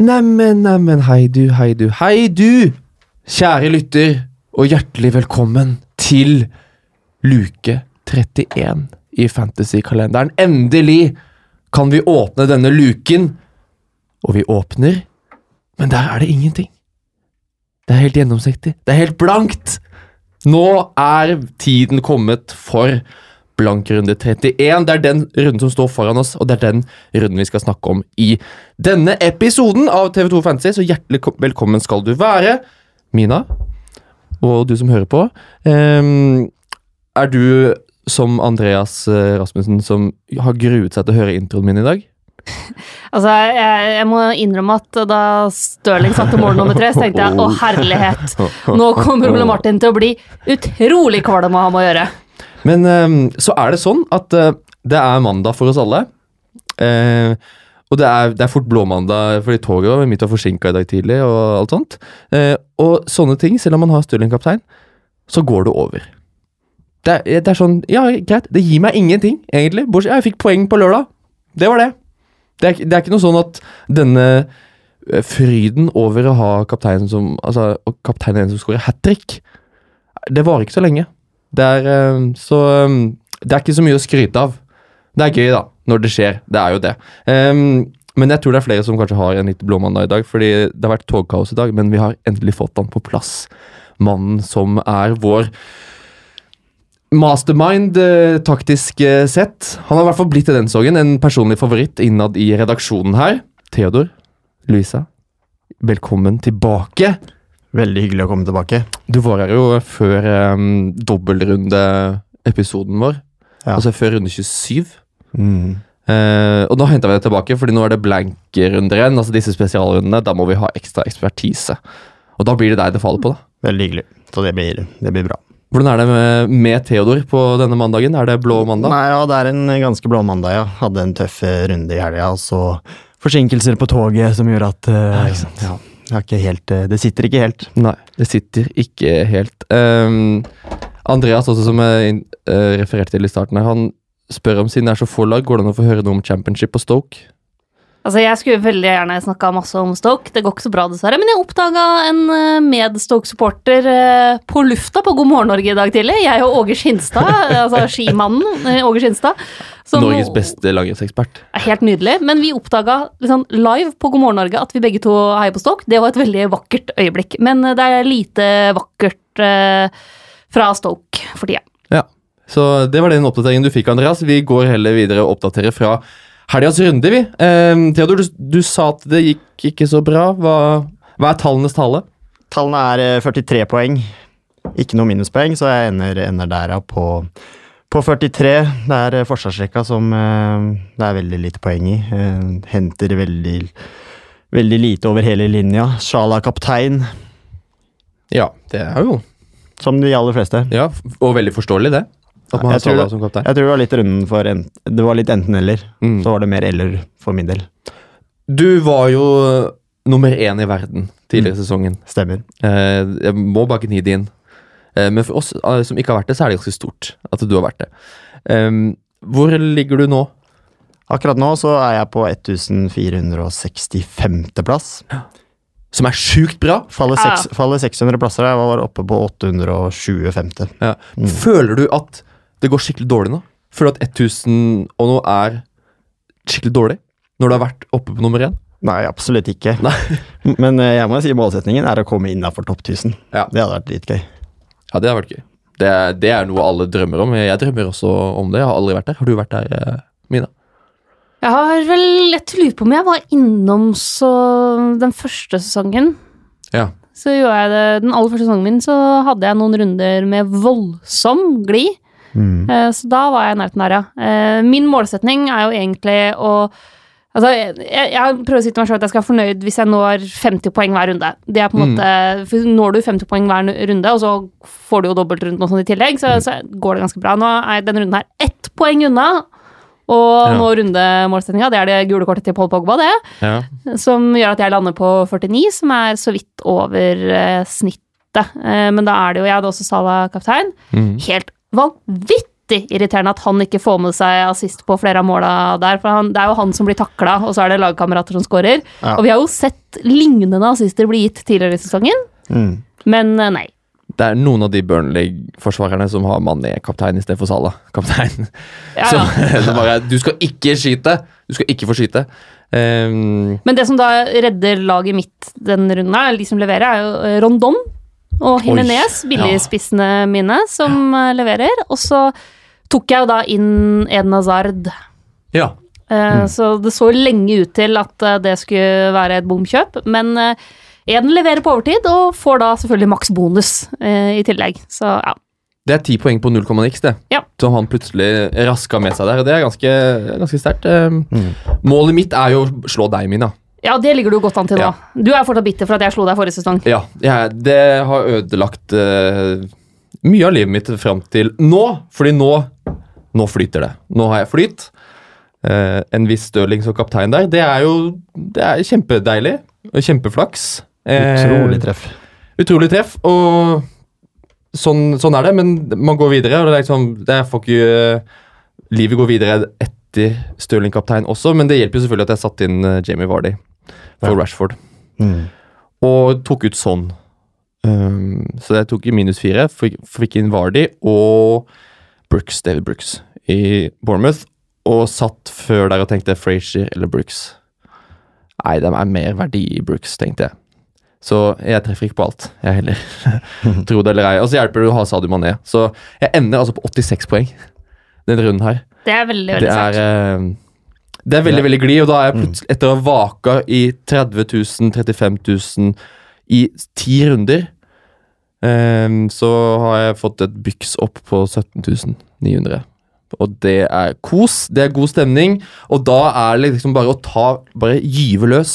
[0.00, 2.70] Neimen, neimen, hei du, hei du, hei du!
[3.28, 4.14] Kjære lytter,
[4.56, 6.46] og hjertelig velkommen til
[7.20, 7.74] luke
[8.08, 8.86] 31
[9.20, 10.30] i Fantasy-kalenderen.
[10.40, 11.18] Endelig
[11.76, 13.28] kan vi åpne denne luken,
[14.24, 15.02] og vi åpner,
[15.76, 16.70] men der er det ingenting.
[17.84, 18.78] Det er helt gjennomsiktig.
[18.80, 19.82] Det er helt blankt!
[20.48, 20.64] Nå
[20.96, 23.02] er tiden kommet for
[23.60, 24.86] blank runde 31.
[24.88, 27.64] Det er den runden som står foran oss, og det er den runden vi skal
[27.64, 28.32] snakke om i
[28.80, 30.74] denne episoden av TV2 Fantasy.
[30.78, 32.58] Så hjertelig velkommen skal du være,
[33.16, 33.44] Mina,
[34.40, 35.24] og du som hører på.
[35.66, 37.74] Er du
[38.10, 42.06] som Andreas eh, Rasmussen, som har gruet seg til å høre introen min i dag?
[43.10, 47.40] Altså, jeg, jeg må innrømme at da Stirling satte mål nummer tre, så tenkte jeg
[47.42, 48.36] å herlighet,
[48.70, 50.12] nå kommer Ole Martin til å bli
[50.54, 52.04] utrolig kvalm av ha med å gjøre.
[52.68, 54.52] Men ehm, så er det sånn at eh,
[54.88, 56.04] det er mandag for oss alle.
[56.80, 57.34] Eh,
[57.90, 60.86] og det er, det er fort blåmandag fordi toget var mitt var forsinka i dag
[60.88, 61.18] tidlig.
[61.24, 61.98] og alt sånt.
[62.34, 64.62] Eh, og sånne ting, selv om man har Stirling-kaptein,
[65.30, 66.06] så går det over.
[67.06, 69.86] Det er, det er sånn Ja, greit, det gir meg ingenting, egentlig.
[69.88, 71.08] Bortsett Jeg fikk poeng på lørdag.
[71.58, 71.92] Det var det.
[72.60, 74.26] Det er, det er ikke noe sånn at denne
[75.10, 77.72] eh, fryden over å ha kapteinen som Altså,
[78.06, 79.40] kapteinen en som skårer hat trick,
[80.30, 81.08] det varer ikke så lenge.
[81.56, 82.98] Det er, eh, så eh,
[83.42, 84.58] det er ikke så mye å skryte av.
[85.16, 86.38] Det er gøy, da, når det skjer.
[86.46, 86.94] Det er jo det.
[87.26, 87.62] Um,
[88.20, 90.50] men jeg tror det er flere som kanskje har en litt blåmandag i dag, fordi
[90.70, 93.48] det har vært togkaos i dag, men vi har endelig fått han på plass.
[93.98, 95.50] Mannen som er vår
[97.16, 97.98] mastermind
[98.46, 99.72] taktisk sett.
[99.88, 103.18] Han har i hvert fall blitt i den sesongen en personlig favoritt innad i redaksjonen
[103.18, 103.40] her.
[103.74, 104.12] Theodor,
[104.70, 105.04] Louisa,
[105.82, 107.16] velkommen tilbake.
[107.76, 108.82] Veldig hyggelig å komme tilbake.
[109.06, 110.26] Du var her jo før
[110.56, 113.20] um, dobbeltrunde-episoden vår.
[113.62, 113.76] Ja.
[113.76, 114.90] Altså før runde 27.
[115.38, 115.78] Mm.
[116.10, 119.18] Uh, og nå henter vi det tilbake, fordi nå er det blanke runder igjen.
[119.20, 120.22] Altså disse spesialrundene.
[120.26, 121.76] Da må vi ha ekstra ekspertise.
[122.40, 123.38] Og da blir det deg det faller på, da.
[123.68, 124.06] Veldig hyggelig.
[124.34, 125.38] Så det blir, det blir bra.
[125.70, 128.16] Hvordan er det med, med Theodor på denne mandagen?
[128.18, 128.90] Er det blå mandag?
[128.90, 130.64] Nei, ja, det er en ganske blå mandag, ja.
[130.80, 132.80] Hadde en tøff eh, runde i helga, og så
[133.22, 135.62] forsinkelser på toget som gjør at uh, Ja, ikke sant.
[135.62, 135.76] Ja,
[136.10, 137.68] helt, eh, det sitter ikke helt.
[137.76, 139.66] Nei, det sitter ikke helt.
[139.70, 140.44] Um,
[141.10, 143.90] Andreas, også som jeg eh, refererte til i starten, her, han
[144.30, 146.18] spør om siden det er så få lag, går det an å få høre noe
[146.18, 147.30] om championship og Stoke?
[148.00, 151.18] Altså, Jeg skulle veldig gjerne snakka masse om Stoke, det går ikke så bra, dessverre.
[151.20, 155.92] Men jeg oppdaga en eh, med-Stoke-supporter eh, på lufta på God morgen Norge i dag
[155.92, 156.16] tidlig.
[156.24, 157.28] Jeg og Åge Skinstad,
[157.66, 159.42] altså skimannen eh, Åge Skinstad.
[159.84, 161.42] som- Norges beste langrennsekspert.
[161.52, 162.14] er helt nydelig.
[162.24, 165.60] Men vi oppdaga liksom, live på God morgen Norge at vi begge to heier på
[165.60, 165.84] Stoke.
[165.86, 167.36] Det var et veldig vakkert øyeblikk.
[167.38, 168.48] Men det er lite
[168.80, 169.92] vakkert eh,
[170.50, 171.60] fra Stoke for tida.
[171.92, 172.06] Ja,
[172.48, 174.24] så det var den oppdateringen du fikk, Andreas.
[174.24, 175.98] Vi går heller videre og oppdaterer fra
[176.50, 177.20] helgas runde, vi.
[177.42, 180.30] Um, Theodor, du, du sa at det gikk ikke så bra.
[180.34, 180.56] Hva,
[181.20, 182.02] hva er tallenes tale?
[182.50, 184.00] Tallene er eh, 43 poeng.
[184.80, 187.06] Ikke noe minuspoeng, så jeg ender, ender der på,
[187.90, 188.54] på 43.
[188.90, 190.68] Det er eh, forsvarsrekka som eh,
[190.98, 191.96] det er veldig lite poeng i.
[192.18, 192.44] Eh,
[192.74, 193.56] Henter veldig,
[194.58, 195.92] veldig lite over hele linja.
[196.02, 197.02] Sjala kaptein,
[198.30, 199.20] Ja, det er jo
[199.80, 200.64] som de aller fleste.
[200.74, 200.90] Ja,
[201.24, 202.02] og veldig forståelig, det.
[202.52, 203.44] At man har tror Salah det- som kaptein.
[203.46, 205.78] Jeg tror det var litt runden for en, Det var litt enten-eller.
[206.02, 206.22] Mm.
[206.24, 207.62] Så var det mer eller for min del.
[208.48, 209.70] Du var jo
[210.06, 211.96] nummer én i verden tidligere i sesongen.
[212.06, 212.42] Stemmer.
[212.62, 214.28] Eh, jeg må bare gni det inn.
[214.96, 217.14] Eh, men for oss eh, som ikke har vært det, så er det ganske stort
[217.32, 217.88] at du har vært det.
[218.50, 218.70] Eh,
[219.24, 220.26] hvor ligger du nå?
[221.10, 224.62] Akkurat nå så er jeg på 1465.
[224.64, 225.04] plass.
[225.92, 226.84] Som er sjukt bra.
[226.88, 227.36] Faller, Ah.
[227.52, 228.44] faller 600 plasser.
[228.46, 230.68] Jeg var oppe på 825.
[230.80, 230.94] Ja.
[231.18, 231.26] Mm.
[231.28, 232.22] Føler du at
[232.60, 233.42] det går skikkelig dårlig nå?
[233.74, 235.60] Føler du at 1000 og noe er
[236.50, 236.98] skikkelig dårlig?
[237.40, 238.56] Når du har vært oppe på nummer én?
[238.84, 239.76] Nei, absolutt ikke.
[239.84, 239.92] Nei.
[240.62, 243.14] Men eh, jeg må si målsetningen er å komme innafor topp 1000.
[243.36, 243.46] Ja.
[243.52, 244.20] Det hadde vært litt gøy.
[244.20, 245.42] Ja, det hadde vært gøy.
[245.80, 247.34] Det, er- det er noe alle drømmer om.
[247.38, 248.08] Jeg drømmer også
[248.40, 248.60] om det.
[248.62, 249.18] Jeg har aldri vært der.
[249.20, 250.00] Har du vært der, eh,
[250.32, 250.48] Mina?
[251.40, 252.02] Jeg har vel
[252.34, 254.28] lett lurt på om jeg var innom så
[255.00, 256.10] den første sesongen.
[256.74, 256.90] Ja.
[257.16, 258.94] Så gjorde jeg det Den aller første sesongen min så
[259.26, 261.96] hadde jeg noen runder med voldsom glid.
[262.34, 262.70] Mm.
[262.70, 264.02] Eh, Så da var jeg i nærheten der, ja.
[264.18, 266.70] Eh, Min målsetning er jo egentlig å
[267.32, 269.76] Altså, jeg, jeg prøver å si til meg selv at jeg skal være fornøyd hvis
[269.78, 271.28] jeg når 50 poeng hver runde.
[271.46, 271.92] Det er på en Mm.
[271.94, 275.78] måte, Når du 50 poeng hver runde, og så får du jo dobbeltrunden og sånn
[275.78, 277.36] i tillegg, så, så går det ganske bra.
[277.38, 279.44] Nå er denne runden her ett poeng unna.
[280.10, 280.58] Og Ja.
[280.58, 283.12] nå rundemålsettinga, det er det gule kortet til Paul Pogba, det.
[283.46, 283.62] ja.
[283.94, 288.50] Som gjør at jeg lander på 49, som er så vidt over eh, snittet.
[288.58, 290.72] Eh, men da er det jo Jeg hadde også Salah kaptein.
[290.92, 291.14] Mm.
[291.28, 295.50] Helt vanvittig irriterende at han ikke får med seg assist på flere av måla
[295.82, 295.98] der.
[296.02, 298.44] For han, det er jo han som blir takla, og så er det lagkamerater som
[298.46, 298.82] skårer.
[299.02, 299.16] Ja.
[299.16, 302.80] Og vi har jo sett lignende assister bli gitt tidligere i sesongen, Mm.
[303.06, 303.66] men eh, nei.
[304.18, 307.76] Det er noen av de Burnley-forsvarerne som har Mané-kaptein istedenfor Salah.
[307.94, 308.48] Kaptein.
[308.96, 309.60] Ja, Så ja.
[309.66, 311.14] det bare, du skal ikke skyte!
[311.46, 312.24] Du skal ikke få skyte.
[312.74, 317.00] Um, Men det som da redder laget mitt den runden her, de som leverer, er
[317.02, 317.78] jo eh, Rondon
[318.40, 320.26] og Himinez, billigspissene ja.
[320.30, 321.30] mine, som ja.
[321.36, 321.84] leverer.
[321.88, 322.28] Og så
[322.90, 323.70] tok jeg jo da inn
[324.08, 324.90] Eden Hazard.
[325.56, 325.74] ja.
[326.10, 326.48] Mm.
[326.50, 330.64] Så det så lenge ut til at eh, det skulle være et bomkjøp, men eh,
[331.06, 333.70] Eden leverer på overtid og får da selvfølgelig maks bonus
[334.02, 334.80] eh, i tillegg.
[334.90, 335.36] Så ja.
[335.86, 337.14] Det er ti poeng på 0, niks, det.
[337.32, 337.40] Ja.
[337.62, 339.40] Som han plutselig raska med seg der.
[339.40, 339.94] og Det er ganske,
[340.42, 340.84] ganske sterkt.
[340.84, 341.54] Mm.
[341.88, 343.48] Målet mitt er jo å slå deg, Mina.
[343.84, 344.88] Ja, det ligger du godt an til nå.
[344.90, 345.10] Ja.
[345.16, 346.82] Du er fortsatt bitter for at jeg slo deg forrige sesong.
[346.88, 349.62] Ja, jeg, det har ødelagt uh,
[350.26, 351.84] mye av livet mitt fram til nå.
[352.12, 352.50] Fordi nå,
[353.40, 353.92] nå flyter det.
[354.20, 354.90] Nå har jeg flyt.
[355.64, 357.48] Uh, en viss Stirling som kaptein der.
[357.48, 357.94] Det er jo
[358.36, 359.56] det er kjempedeilig.
[359.94, 360.66] Og kjempeflaks.
[361.08, 362.04] Eh, Utrolig treff.
[362.60, 363.80] Utrolig treff, og
[364.76, 366.60] sånn, sånn er det, men man går videre.
[366.60, 368.44] og det er liksom, det er får ikke,
[368.90, 372.84] Livet går videre etter Stirling-kaptein også, men det hjelper jo selvfølgelig at jeg satte inn
[372.84, 373.54] eh, Jamie Vardy
[374.20, 374.36] for Ja.
[374.36, 374.76] Rashford,
[375.20, 375.48] Mm.
[376.02, 377.10] og tok ut sånn.
[377.84, 381.66] Um, så jeg tok i minus fire, fikk, fikk inn Vardy og
[382.30, 384.44] Brooks, David Brooks i Bournemouth,
[384.86, 387.54] og satt før der og tenkte Frazier eller Brooks.
[388.64, 390.56] Nei, det er mer verdi i Brooks, tenkte jeg.
[391.22, 392.96] Så jeg treffer ikke på alt, jeg heller.
[393.88, 394.38] Tro det eller ei.
[394.40, 395.58] Og så hjelper det å ha Sadio Mané.
[395.68, 395.86] Så
[396.20, 397.48] jeg ender altså på 86 poeng
[398.28, 398.82] denne runden her.
[399.04, 400.56] Det er veldig, Det veldig er, sterkt.
[401.24, 403.82] Det er veldig, veldig glid, og da er jeg plutselig, etter å ha vaka i
[404.08, 405.92] 30 000, 35 000
[406.50, 406.62] i
[406.98, 407.66] ti runder,
[408.64, 409.50] um, så
[409.84, 412.82] har jeg fått et byks opp på 17 900.
[413.38, 415.60] Og det er kos, det er god stemning,
[415.92, 418.74] og da er det liksom bare å ta, bare gyve løs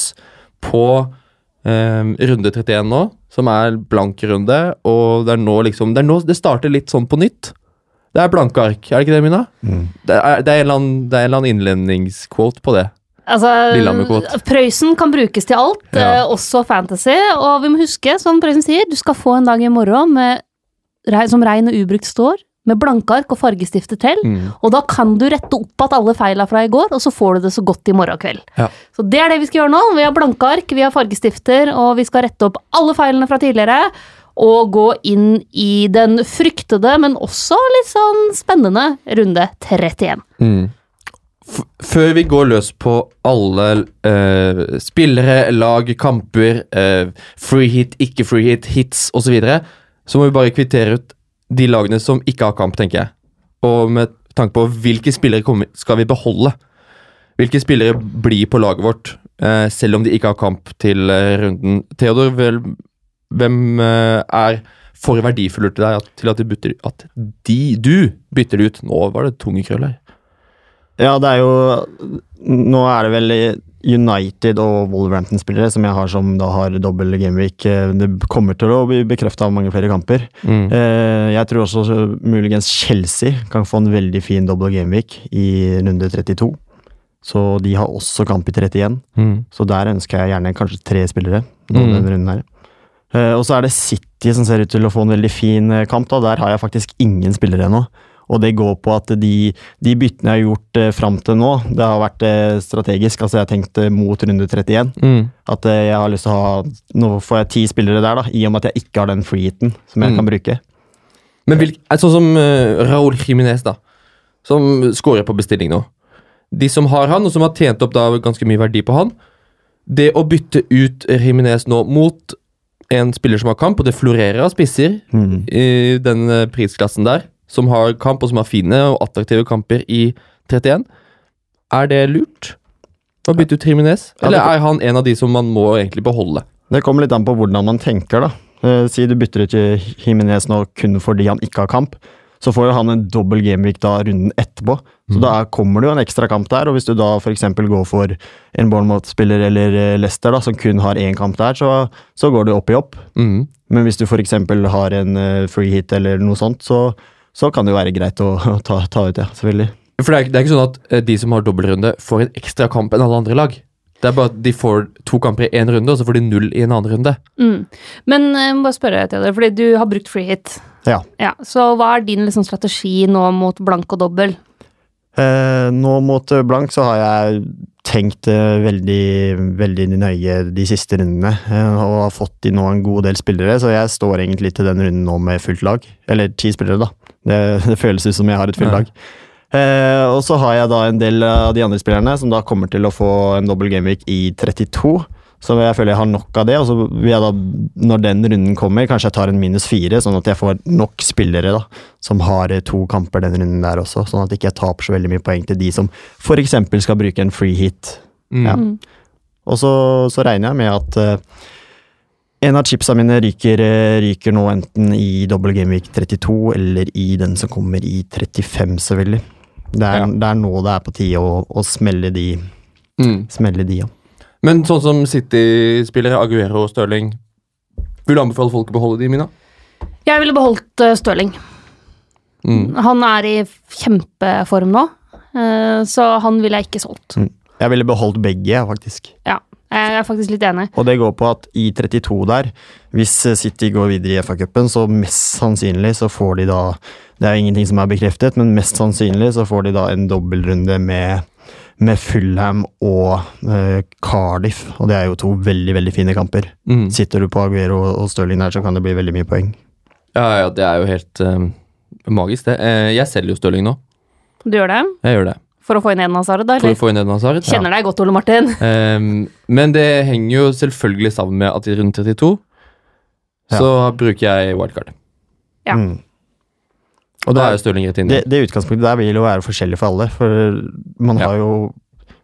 [0.63, 3.03] på um, runde 31 nå,
[3.33, 6.93] som er blank runde, og det er nå liksom, det er nå det starter litt
[6.93, 7.51] sånn på nytt.
[8.15, 9.41] Det er blanke ark, er det ikke det, Mina?
[9.65, 9.81] Mm.
[10.07, 12.85] Det er, det er en eller annen, det er en eller annen innledningsquote på det.
[13.25, 13.49] Altså,
[14.45, 16.21] Prøysen kan brukes til alt, Ja.
[16.21, 17.15] eh, også fantasy.
[17.35, 20.41] Og vi må huske, som Prøysen sier, du skal få en dag i morgen med,
[21.27, 24.17] som rein og ubrukt står, med blanke ark og fargestifter til.
[24.23, 24.53] Mm.
[24.63, 27.35] Og da kan du rette opp igjen alle feila fra i går, og så får
[27.35, 28.41] du det så godt i morgen kveld.
[28.57, 28.69] Ja.
[28.95, 29.81] Så det er det vi skal gjøre nå.
[29.97, 33.37] Vi har blanke ark, vi har fargestifter, og vi skal rette opp alle feilene fra
[33.37, 33.91] tidligere.
[34.35, 40.25] Og gå inn i den fryktede, men også litt sånn spennende runde 31.
[40.43, 40.65] Mm.
[41.85, 42.97] Før vi går løs på
[43.27, 43.67] alle
[44.07, 49.59] eh, spillere, lag, kamper, eh, free hit, ikke free hit, hits osv., så, videre,
[50.09, 51.13] så må vi bare kvittere ut
[51.53, 53.13] de lagene som ikke har kamp, tenker jeg.
[53.65, 56.51] Og med tanke på hvilke spillere kommer, skal vi beholde.
[57.39, 61.35] Hvilke spillere blir på laget vårt, eh, selv om de ikke har kamp til eh,
[61.41, 61.83] runden.
[61.99, 62.61] Theodor, vel,
[63.35, 64.61] hvem eh, er
[65.05, 67.05] for verdifulle til deg til at, du bytter, at
[67.45, 68.81] de, du bytter det ut?
[68.89, 69.97] Nå var det tunge krøll her.
[70.97, 71.51] Ja, det er jo
[72.45, 73.33] Nå er det vel
[73.85, 77.65] United og Wolverhampton-spillere som jeg har som da har dobbel gameweek.
[77.69, 80.23] Eh, Det kommer til å bli bekrefta av mange flere kamper.
[80.43, 80.71] Mm.
[80.71, 86.09] Eh, Jeg tror også muligens Chelsea kan få en veldig fin dobbel gameweek i runde
[86.09, 86.53] 32.
[87.25, 88.99] Så de har også kamp i 31.
[89.17, 89.45] Mm.
[89.51, 91.43] Så der ønsker jeg gjerne kanskje tre spillere.
[91.69, 91.93] nå Mm.
[91.93, 92.43] denne runden her.
[93.15, 95.71] Eh, og så er det City som ser ut til å få en veldig fin
[95.71, 96.09] eh, kamp.
[96.11, 97.85] da, Der har jeg faktisk ingen spillere ennå.
[98.25, 99.53] Og det går på at de,
[99.85, 103.21] de byttene jeg har gjort eh, fram til nå, det har vært eh, strategisk.
[103.21, 104.93] Altså jeg har tenkt mot runde 31.
[104.97, 105.27] Mm.
[105.53, 106.53] At jeg har lyst til å ha
[106.97, 109.21] Nå får jeg ti spillere der, da, i og med at jeg ikke har den
[109.27, 110.17] free-hiten som jeg Mm.
[110.17, 110.59] kan bruke.
[111.45, 111.61] Men
[112.01, 113.75] sånn som uh, Raúl Jiminez, da,
[114.41, 115.83] som scorer på bestilling nå.
[116.49, 119.11] De som har han, og som har tjent opp da ganske mye verdi på han
[119.85, 122.33] Det å bytte ut Jiminez nå mot
[122.93, 125.45] en spiller som har kamp, og det florerer av spisser Mm.
[125.49, 129.83] i den eh, prisklassen der, som har kamp, og som har fine og attraktive kamper
[129.87, 130.13] i
[130.49, 130.85] 31,
[131.73, 132.55] er det lurt?
[133.27, 134.11] Å bytte ut Jiménez?
[134.21, 136.43] Eller er han en av de som man må egentlig beholde?
[136.71, 138.31] Det kommer litt an på hvordan man tenker, da.
[138.65, 141.95] Eh, si du bytter ut til Jimenez nå kun fordi han ikke har kamp,
[142.45, 144.77] så får jo han en dobbel gameweek da runden etterpå.
[145.09, 147.43] Så da kommer det jo en ekstra kamp der, og hvis du da f.eks.
[147.57, 148.13] går for
[148.57, 151.87] en Bournemouth-spiller eller eh, Leicester da, som kun har én kamp der, så,
[152.17, 152.97] så går du opp i opp.
[153.17, 153.47] Mm.
[153.73, 154.33] Men hvis du f.eks.
[154.73, 156.91] har en eh, free hit eller noe sånt, så,
[157.37, 159.29] så kan det jo være greit å, å ta, ta ut, ja.
[159.37, 159.71] Selvfølgelig.
[160.01, 162.37] For det er, det er ikke sånn at eh, de som har dobbeltrunde, får en
[162.41, 163.57] ekstra kamp enn alle andre lag.
[164.01, 166.27] Det er bare at de får to kamper i én runde, og så får de
[166.27, 167.15] null i en annen runde.
[167.41, 167.59] Mm.
[168.11, 170.57] Men jeg må bare spørre, Theodor, fordi du har brukt free hit.
[170.85, 170.99] Ja.
[171.21, 174.35] Ja, Så hva er din liksom, strategi nå mot blank og dobbel?
[175.17, 177.43] Eh, nå mot eh, blank så har jeg
[177.85, 179.03] tenkt eh, veldig,
[179.59, 181.35] veldig nøye de siste rundene.
[181.47, 184.67] eh, og har fått inn nå en god del spillere, så jeg står egentlig til
[184.67, 185.85] den runden nå med fullt lag.
[186.11, 186.89] Eller ti spillere, da.
[187.25, 187.39] Det,
[187.69, 188.91] det føles ut som jeg har et fullt lag.
[189.55, 192.67] Eh, og så har jeg da en del av de andre spillerne som da kommer
[192.71, 194.97] til å få en dobbel gameweek i 32.
[195.45, 197.31] Så jeg føler jeg har nok av det, og så vil jeg da,
[197.85, 201.03] når den runden kommer, kanskje jeg tar en minus fire, sånn at jeg får nok
[201.05, 201.59] spillere da,
[202.01, 204.95] som har eh, to kamper den runden der også, sånn at ikke jeg taper så
[204.95, 206.55] veldig mye poeng til de som f.eks.
[206.87, 207.99] skal bruke en free hit.
[208.33, 208.47] Mm.
[208.49, 208.55] Ja.
[209.45, 209.71] Og så,
[210.09, 211.43] så regner jeg med at uh,
[212.41, 217.11] en av chipsa mine ryker, eh, ryker nå enten i double gameweek 32 eller i
[217.21, 219.21] den som kommer i 35, selvfølgelig.
[219.75, 220.07] Det er, Ja.
[220.09, 222.25] det er nå det er på tide å, å smelle de,
[222.97, 223.25] Mm.
[223.29, 223.87] smelle de, ja.
[224.45, 227.09] Men sånn som City-spillere, Aguero og Stirling
[228.05, 229.25] Vil du anbefale folk å beholde de, Mina?
[230.05, 231.31] Jeg ville beholdt uh, Stirling.
[232.45, 232.75] Mm.
[232.85, 233.33] Han er i
[233.73, 234.83] kjempeform nå,
[235.33, 237.17] uh, så han ville jeg ikke solgt.
[237.57, 239.09] Jeg ville beholdt begge, faktisk.
[239.25, 239.39] Ja,
[239.73, 240.67] jeg er faktisk litt enig.
[240.77, 242.51] Og det går på at i 32 der,
[242.95, 246.61] hvis eh, City går videre i FA-cupen, så mest sannsynlig så får de da
[247.15, 250.75] Det er ingenting som er bekreftet, men mest sannsynlig så får de da en dobbeltrunde
[250.83, 251.23] med,
[251.83, 254.63] med Fulham og eh, Cardiff.
[254.79, 256.47] Og det er jo to veldig, veldig fine kamper.
[256.69, 256.87] Mm.
[256.95, 259.51] Sitter du på Aguero og Stirling der, så kan det bli veldig mye poeng.
[260.15, 261.49] Ja, ja, det er jo helt eh,
[262.07, 262.55] magisk, det.
[262.63, 263.75] Eh, jeg selger jo Stirling nå.
[264.45, 264.83] Du gjør det?
[265.03, 265.37] Jeg gjør det.
[265.65, 266.59] For å få inn en Hazard, da?
[266.61, 267.41] For å få inn Eden Hazard.
[267.47, 268.51] Kjenner deg godt, Ole Martin.
[268.67, 269.07] Ehm,
[269.49, 272.35] men det henger jo selvfølgelig sammen med at i runde 32
[273.49, 273.57] Ja.
[273.57, 274.93] så bruker jeg wildcard.
[275.65, 275.73] Ja.
[275.77, 276.04] Mm.
[277.25, 278.09] Og da er jo Stirling rett inni.
[278.13, 280.61] Det, det utgangspunktet der vil jo være forskjellig for alle, for
[280.99, 281.31] man Ja.
[281.31, 281.73] har jo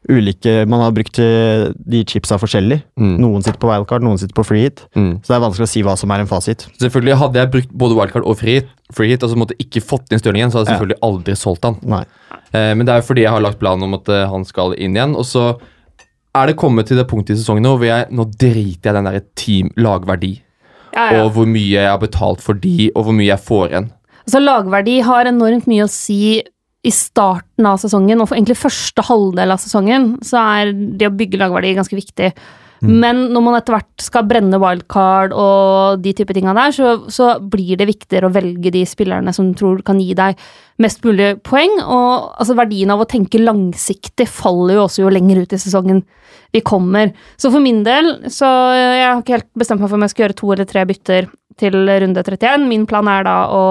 [0.10, 2.80] ulike Man har brukt eh, de chipsa forskjellig.
[2.98, 3.18] Mm.
[3.22, 4.82] Noen sitter på wildcard, noen sitter på free hit.
[4.98, 5.20] Mm.
[5.22, 6.66] Så det er vanskelig å si hva som er en fasit.
[6.82, 9.68] Selvfølgelig Hadde jeg brukt både wildcard og free hit, free hit og så måtte jeg
[9.70, 10.80] ikke fått inn Stirling igjen, så hadde jeg Ja.
[10.82, 11.78] selvfølgelig aldri solgt han.
[11.86, 12.02] Nei.
[12.54, 14.74] Eh, men det er jo fordi jeg har lagt planen om at eh, han skal
[14.74, 15.14] inn igjen.
[15.16, 15.46] Og så
[16.34, 19.06] er det kommet til det punktet i sesongen nå hvor jeg nå driter jeg den
[19.06, 20.34] der team-lagverdi.
[20.96, 21.24] Ja, ja.
[21.24, 23.92] Og hvor mye jeg har betalt for de, og hvor mye jeg får igjen.
[24.26, 26.42] Altså, lagverdi har enormt mye å si
[26.82, 31.14] i starten av sesongen, og for egentlig første halvdel av sesongen, så er det å
[31.14, 32.32] bygge lagverdi ganske viktig.
[32.82, 37.36] Men når man etter hvert skal brenne wildcard og de type tinga der, så, så
[37.54, 40.40] blir det viktigere å velge de spillerne som tror kan gi deg
[40.82, 41.78] mest mulig poeng.
[41.84, 46.02] Og altså, verdien av å tenke langsiktig faller jo også jo lenger ut i sesongen
[46.52, 47.14] vi kommer.
[47.38, 50.26] Så for min del, så jeg har ikke helt bestemt meg for om jeg skal
[50.26, 51.30] gjøre to eller tre bytter
[51.62, 52.66] til runde 31.
[52.66, 53.64] Min plan er da å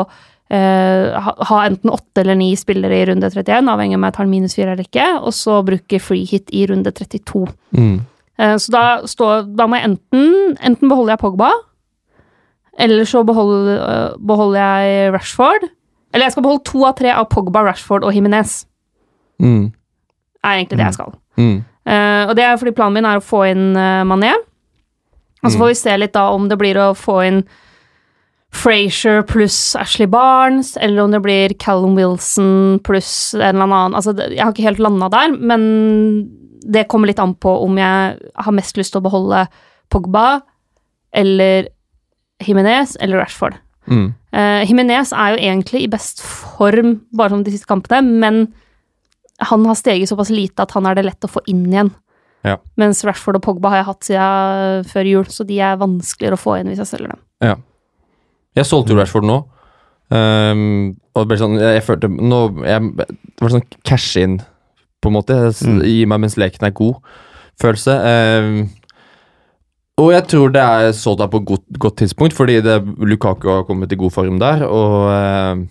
[0.51, 4.31] ha, ha enten åtte eller ni spillere i runde 31, avhengig av om jeg tar
[4.31, 7.45] minus fire eller ikke, og så bruke free hit i runde 32.
[7.77, 8.01] Mm.
[8.41, 11.51] Eh, Så da, står, da må jeg enten Enten beholder jeg Pogba,
[12.81, 15.69] eller så beholder, øh, beholder jeg Rashford.
[16.13, 18.65] Eller jeg skal beholde to av tre av Pogba, Rashford og Jimenez.
[19.39, 19.73] Mm.
[20.45, 21.13] er egentlig det jeg skal.
[21.37, 21.65] Mm.
[21.89, 24.33] Uh, og det er fordi planen min er å få inn uh, Mané.
[25.45, 27.43] Og så får vi se litt da om det blir å få inn
[28.51, 34.15] Frazier pluss Ashley Barnes, eller om det blir Callum Wilson pluss en eller annen Altså,
[34.19, 35.63] jeg har ikke helt landa der, men
[36.61, 39.45] det kommer litt an på om jeg har mest lyst til å beholde
[39.91, 40.41] Pogba
[41.17, 41.71] eller
[42.43, 43.57] Jimenez eller Rashford.
[43.91, 44.11] Mm.
[44.35, 48.43] Uh, Jimenez er jo egentlig i best form bare som de siste kampene, men
[49.41, 51.95] han har steget såpass lite at han er det lett å få inn igjen.
[52.47, 52.59] Ja.
[52.81, 56.41] Mens Rashford og Pogba har jeg hatt siden før jul, så de er vanskeligere å
[56.41, 57.23] få inn hvis jeg selger dem.
[57.45, 57.57] Ja.
[58.59, 59.41] Jeg solgte jo Rashford nå.
[60.11, 64.41] Um, og det ble sånn, jeg, jeg følte nå, jeg, Det var sånn cash in,
[65.01, 65.39] på en måte.
[65.63, 65.81] Mm.
[65.87, 66.99] Gi meg mens leken er god.
[67.61, 67.97] Følelse.
[68.03, 68.61] Um,
[70.01, 73.93] og jeg tror det er solgt på godt, godt tidspunkt, fordi det, Lukaku har kommet
[73.93, 74.65] i god form der.
[74.67, 75.67] Og uh,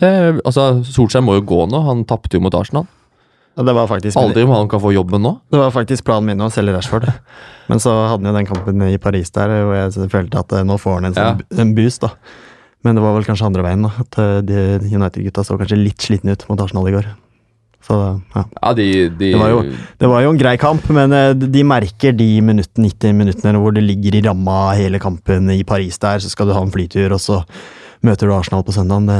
[0.00, 0.12] det,
[0.44, 1.84] altså, Solskjær må jo gå nå.
[1.86, 2.88] Han tapte jo mot Arsenal.
[3.66, 5.32] Det var faktisk Aldri om han kan få jobben nå.
[5.50, 7.08] Det var faktisk planen min å selge Rashford.
[7.70, 10.64] Men så hadde han jo den kampen i Paris der, og jeg følte at eh,
[10.66, 12.14] nå får han en, sånn, en boost, da.
[12.82, 13.90] Men det var vel kanskje andre veien, da.
[14.02, 17.10] At eh, de United-gutta så kanskje litt slitne ut mot Arsenal i går.
[17.86, 17.96] Så
[18.36, 18.42] ja.
[18.60, 18.86] Ja, de,
[19.16, 19.62] de Det var jo-
[19.98, 23.72] Det var jo en grei kamp, men eh, de merker de minuttene, 90 minuttene hvor
[23.76, 27.12] det ligger i ramma hele kampen i Paris der, så skal du ha en flytur,
[27.16, 27.38] og så
[28.06, 29.06] møter du Arsenal på søndagen.
[29.10, 29.18] Det,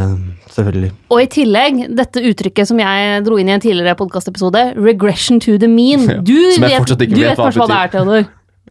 [0.56, 0.90] selvfølgelig.
[1.12, 5.58] Og i tillegg, dette uttrykket som jeg dro inn i en tidligere podkastepisode, 'regression to
[5.58, 6.06] the mean'.
[6.10, 8.28] Ja, Du vet, du vet kanskje hva det er, Theodor?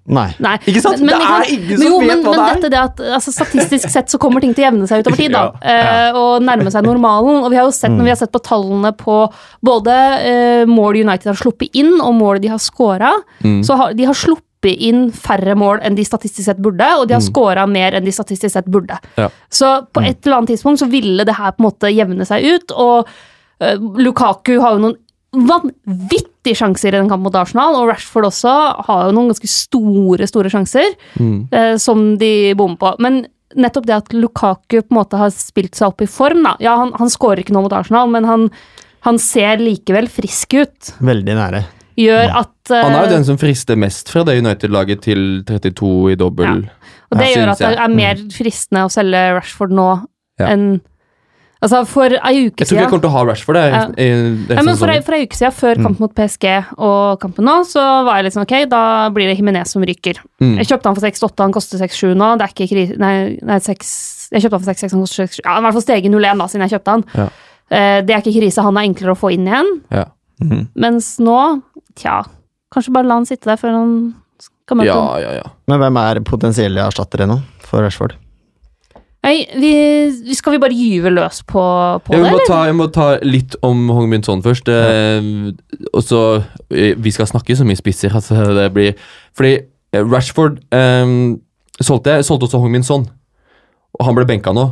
[0.10, 0.32] Nei.
[0.42, 0.56] Nei.
[0.66, 0.98] Ikke sant?
[1.06, 2.56] Det er ingen som jo, vet men, hva men det er.
[2.56, 5.36] dette det at altså, Statistisk sett så kommer ting til å jevne seg utover tid,
[5.36, 5.44] da.
[5.62, 6.10] Ja, ja.
[6.10, 7.44] eh, og nærme seg normalen.
[7.44, 9.20] Og vi har jo sett, når vi har sett på tallene på
[9.62, 9.94] både
[10.26, 13.14] uh, mål United har sluppet inn, og mål de har scora,
[13.46, 13.62] Mm.
[13.64, 17.08] så har de har sluppet sluppet inn færre mål enn de statistisk sett burde, og
[17.08, 17.30] de har mm.
[17.32, 18.98] scora mer enn de statistisk sett burde.
[19.18, 19.30] Ja.
[19.50, 22.44] Så på et eller annet tidspunkt så ville det her på en måte jevne seg
[22.44, 24.98] ut, og uh, Lukaku har jo noen
[25.32, 28.54] vanvittige sjanser i den kampen mot Arsenal, og Rashford også
[28.88, 31.48] har jo noen ganske store, store sjanser Mm.
[31.54, 32.96] uh, som de bommer på.
[33.00, 36.56] Men nettopp det at Lukaku på en måte har spilt seg opp i form, da.
[36.60, 38.50] Ja, han, han skårer ikke nå mot Arsenal, men han,
[39.06, 40.96] han ser likevel frisk ut.
[41.00, 41.64] Veldig nære.
[42.00, 46.14] Gjør at uh, Han er jo den som frister mest fra det United-laget til 32
[46.14, 46.64] i dobbel.
[47.10, 49.90] Og det gjør at det er mer fristende å selge Rashford nå
[50.40, 50.54] Ja.
[50.54, 50.80] enn
[51.60, 53.64] Altså, for ei uke siden Jeg tror ikke jeg kommer til å ha Rashford Det,
[53.68, 53.80] Ja.
[54.00, 54.06] i
[54.48, 56.46] det ja, men for, ei, for ei uke siden, før kampen mot PSG
[56.78, 60.22] og kampen nå, så var jeg litt sånn ok, da blir det Jimenez som ryker.
[60.40, 60.54] Mm.
[60.62, 62.30] Jeg kjøpte han for 6-8, han koster 6-7 nå.
[62.40, 63.14] Det er ikke krise Nei,
[63.44, 65.42] nei 6 Jeg kjøpte han for 6-6, han koster 6,7.
[65.44, 67.06] Ja, han var i hvert fall steget 0,1 da, siden jeg kjøpte han.
[67.18, 67.28] Ja.
[67.70, 69.74] Uh, det er ikke krise, han er enklere å få inn igjen.
[69.92, 70.06] Ja.
[70.80, 71.40] Mens nå,
[72.00, 72.22] tja
[72.74, 73.94] Kanskje bare la han sitte der før han
[74.40, 75.54] skal møte ja, ja, ja.
[75.70, 78.14] Men hvem er potensielle erstattere nå for Rashford?
[79.26, 79.72] Nei, vi,
[80.24, 81.62] vi skal vi bare gyve løs på,
[82.06, 82.46] på Jeg det, eller?
[82.48, 84.70] ta, jeg må ta litt om Hong Min Son først.
[84.72, 85.28] Eh,
[85.92, 86.22] og så
[86.72, 88.94] eh, Vi skal snakke så mye spisser altså det blir
[89.36, 91.12] Fordi eh, Rashford eh,
[91.82, 93.10] solgte, solgte også Hong Min Son,
[94.00, 94.70] og han ble benka nå.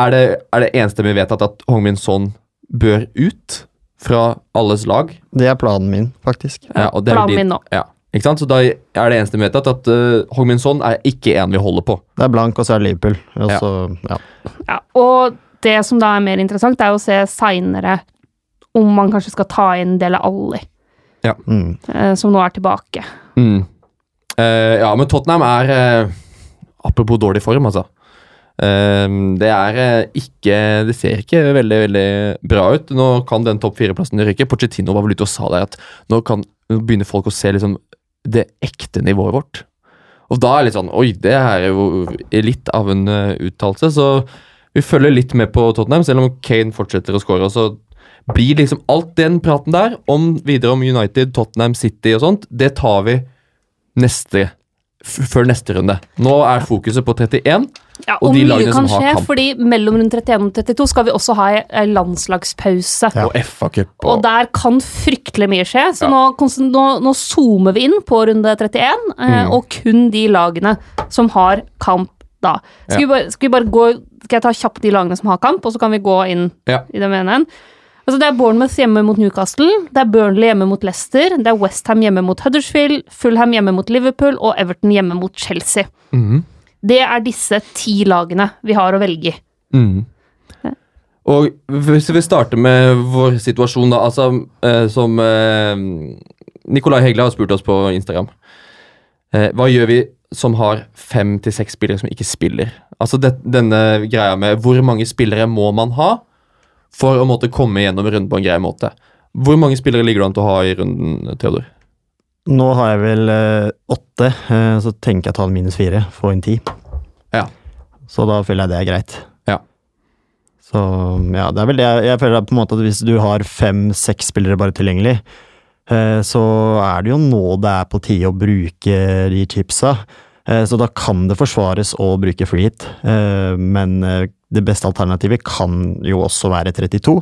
[0.00, 0.22] Er det,
[0.52, 2.32] er det enstemmig vedtatt at Hong Min Son
[2.70, 3.62] bør ut
[4.00, 5.10] fra alles lag?
[5.36, 6.64] Det er planen min, faktisk.
[6.74, 7.58] Ja, og det er Planen din- min nå.
[7.74, 7.82] Ja,
[8.14, 8.40] ikke sant?
[8.40, 11.60] Så da er det eneste vedtatt at uh, Hogminson Min Son er ikke en vi
[11.60, 11.98] holder på.
[12.16, 13.16] Det er blank, og så er det Liverpool.
[13.36, 13.58] Og Ja.
[13.60, 13.72] så,
[14.08, 14.16] ja.
[14.68, 18.00] Ja, og det som da er mer interessant, er å se seinere
[18.74, 20.60] om man kanskje skal ta inn Dele Alli,
[21.22, 21.76] Mm.
[21.94, 23.02] Uh, som nå er tilbake.
[23.36, 23.66] Mm.
[24.40, 26.08] Uh, ja, men Tottenham er eh,
[26.82, 27.82] Apropos dårlig form, altså.
[28.60, 29.06] Eh,
[29.40, 30.56] det er eh, ikke
[30.88, 32.08] Det ser ikke veldig veldig
[32.52, 32.92] bra ut.
[32.96, 34.48] Nå kan den topp fire-plassen ryke.
[34.50, 35.78] Pochettino var vel ute og sa der at
[36.12, 37.78] nå, kan, nå begynner folk å se liksom
[38.28, 39.64] det ekte nivået vårt.
[40.30, 42.04] Og da er det litt sånn Oi, det her er jo
[42.44, 43.90] litt av en uh, uttalelse.
[43.96, 44.08] Så
[44.76, 47.48] vi følger litt med på Tottenham, selv om Kane fortsetter å skåre.
[47.50, 47.72] Så
[48.30, 52.74] blir liksom alt den praten der om videre om United, Tottenham, City og sånt, det
[52.78, 53.16] tar vi
[53.98, 54.50] neste
[55.04, 55.98] før neste runde.
[56.20, 57.68] Nå er fokuset på 31.
[58.06, 59.26] Ja, Og og de mye lagene kan som har skje, kamp.
[59.26, 61.46] fordi mellom rundt 31 og 32 skal vi også ha
[61.82, 63.10] en landslagspause.
[63.14, 63.26] Ja.
[63.26, 63.88] Og FA-cup.
[64.04, 66.08] Og der kan fryktelig mye skje, så Ja.
[66.08, 66.36] nå,
[66.70, 69.52] nå, nå zoomer vi inn på runde 31, eh, Mm.
[69.52, 70.76] og kun de lagene
[71.08, 72.10] som har kamp
[72.42, 72.58] da.
[72.88, 73.06] Skal, Ja.
[73.06, 75.64] vi bare, skal vi bare gå Skal jeg ta kjapt de lagene som har kamp,
[75.64, 76.80] og så kan vi gå inn Ja.
[76.94, 77.46] i den ene?
[78.10, 81.58] Altså det er Bournemouth hjemme mot Newcastle, det er Burnley hjemme mot Leicester, det er
[81.60, 85.84] Westham hjemme mot Huddersfield, Fulham hjemme mot Liverpool og Everton hjemme mot Chelsea.
[86.10, 86.40] Mm.
[86.82, 89.36] Det er disse ti lagene vi har å velge i.
[89.76, 90.08] Mhm.
[91.30, 91.52] Og
[91.86, 94.00] hvis vi starter med vår situasjon, da.
[94.02, 94.24] Altså,
[94.66, 95.76] eh, som eh,
[96.66, 98.26] Nikolai Hegle har spurt oss på Instagram.
[99.36, 100.00] Eh, hva gjør vi
[100.34, 102.72] som har fem til seks spillere som ikke spiller?
[102.98, 106.16] Altså det, denne greia med hvor mange spillere må man ha
[106.94, 108.92] for å måtte komme gjennom runden på en grei måte?
[109.36, 111.68] Hvor mange spillere ligger du an til å ha i runden, Theodor?
[112.50, 116.00] Nå har jeg vel eh, åtte, eh, så tenker jeg å ta en minus fire,
[116.16, 116.56] få inn ti.
[117.36, 117.44] Ja.
[118.10, 119.18] Så da føler jeg det er greit.
[119.46, 119.58] Ja.
[120.64, 120.80] Så
[121.36, 123.44] ja, det er vel det jeg, jeg føler på en måte at hvis du har
[123.46, 125.20] fem-seks spillere bare tilgjengelig,
[125.92, 126.42] eh, så
[126.82, 128.98] er det jo nå det er på tide å bruke
[129.30, 129.94] de chipsa.
[130.48, 134.88] Eh, Så da kan det forsvares å bruke free hit, eh, men eh, det beste
[134.88, 137.16] alternativet kan jo også være 32.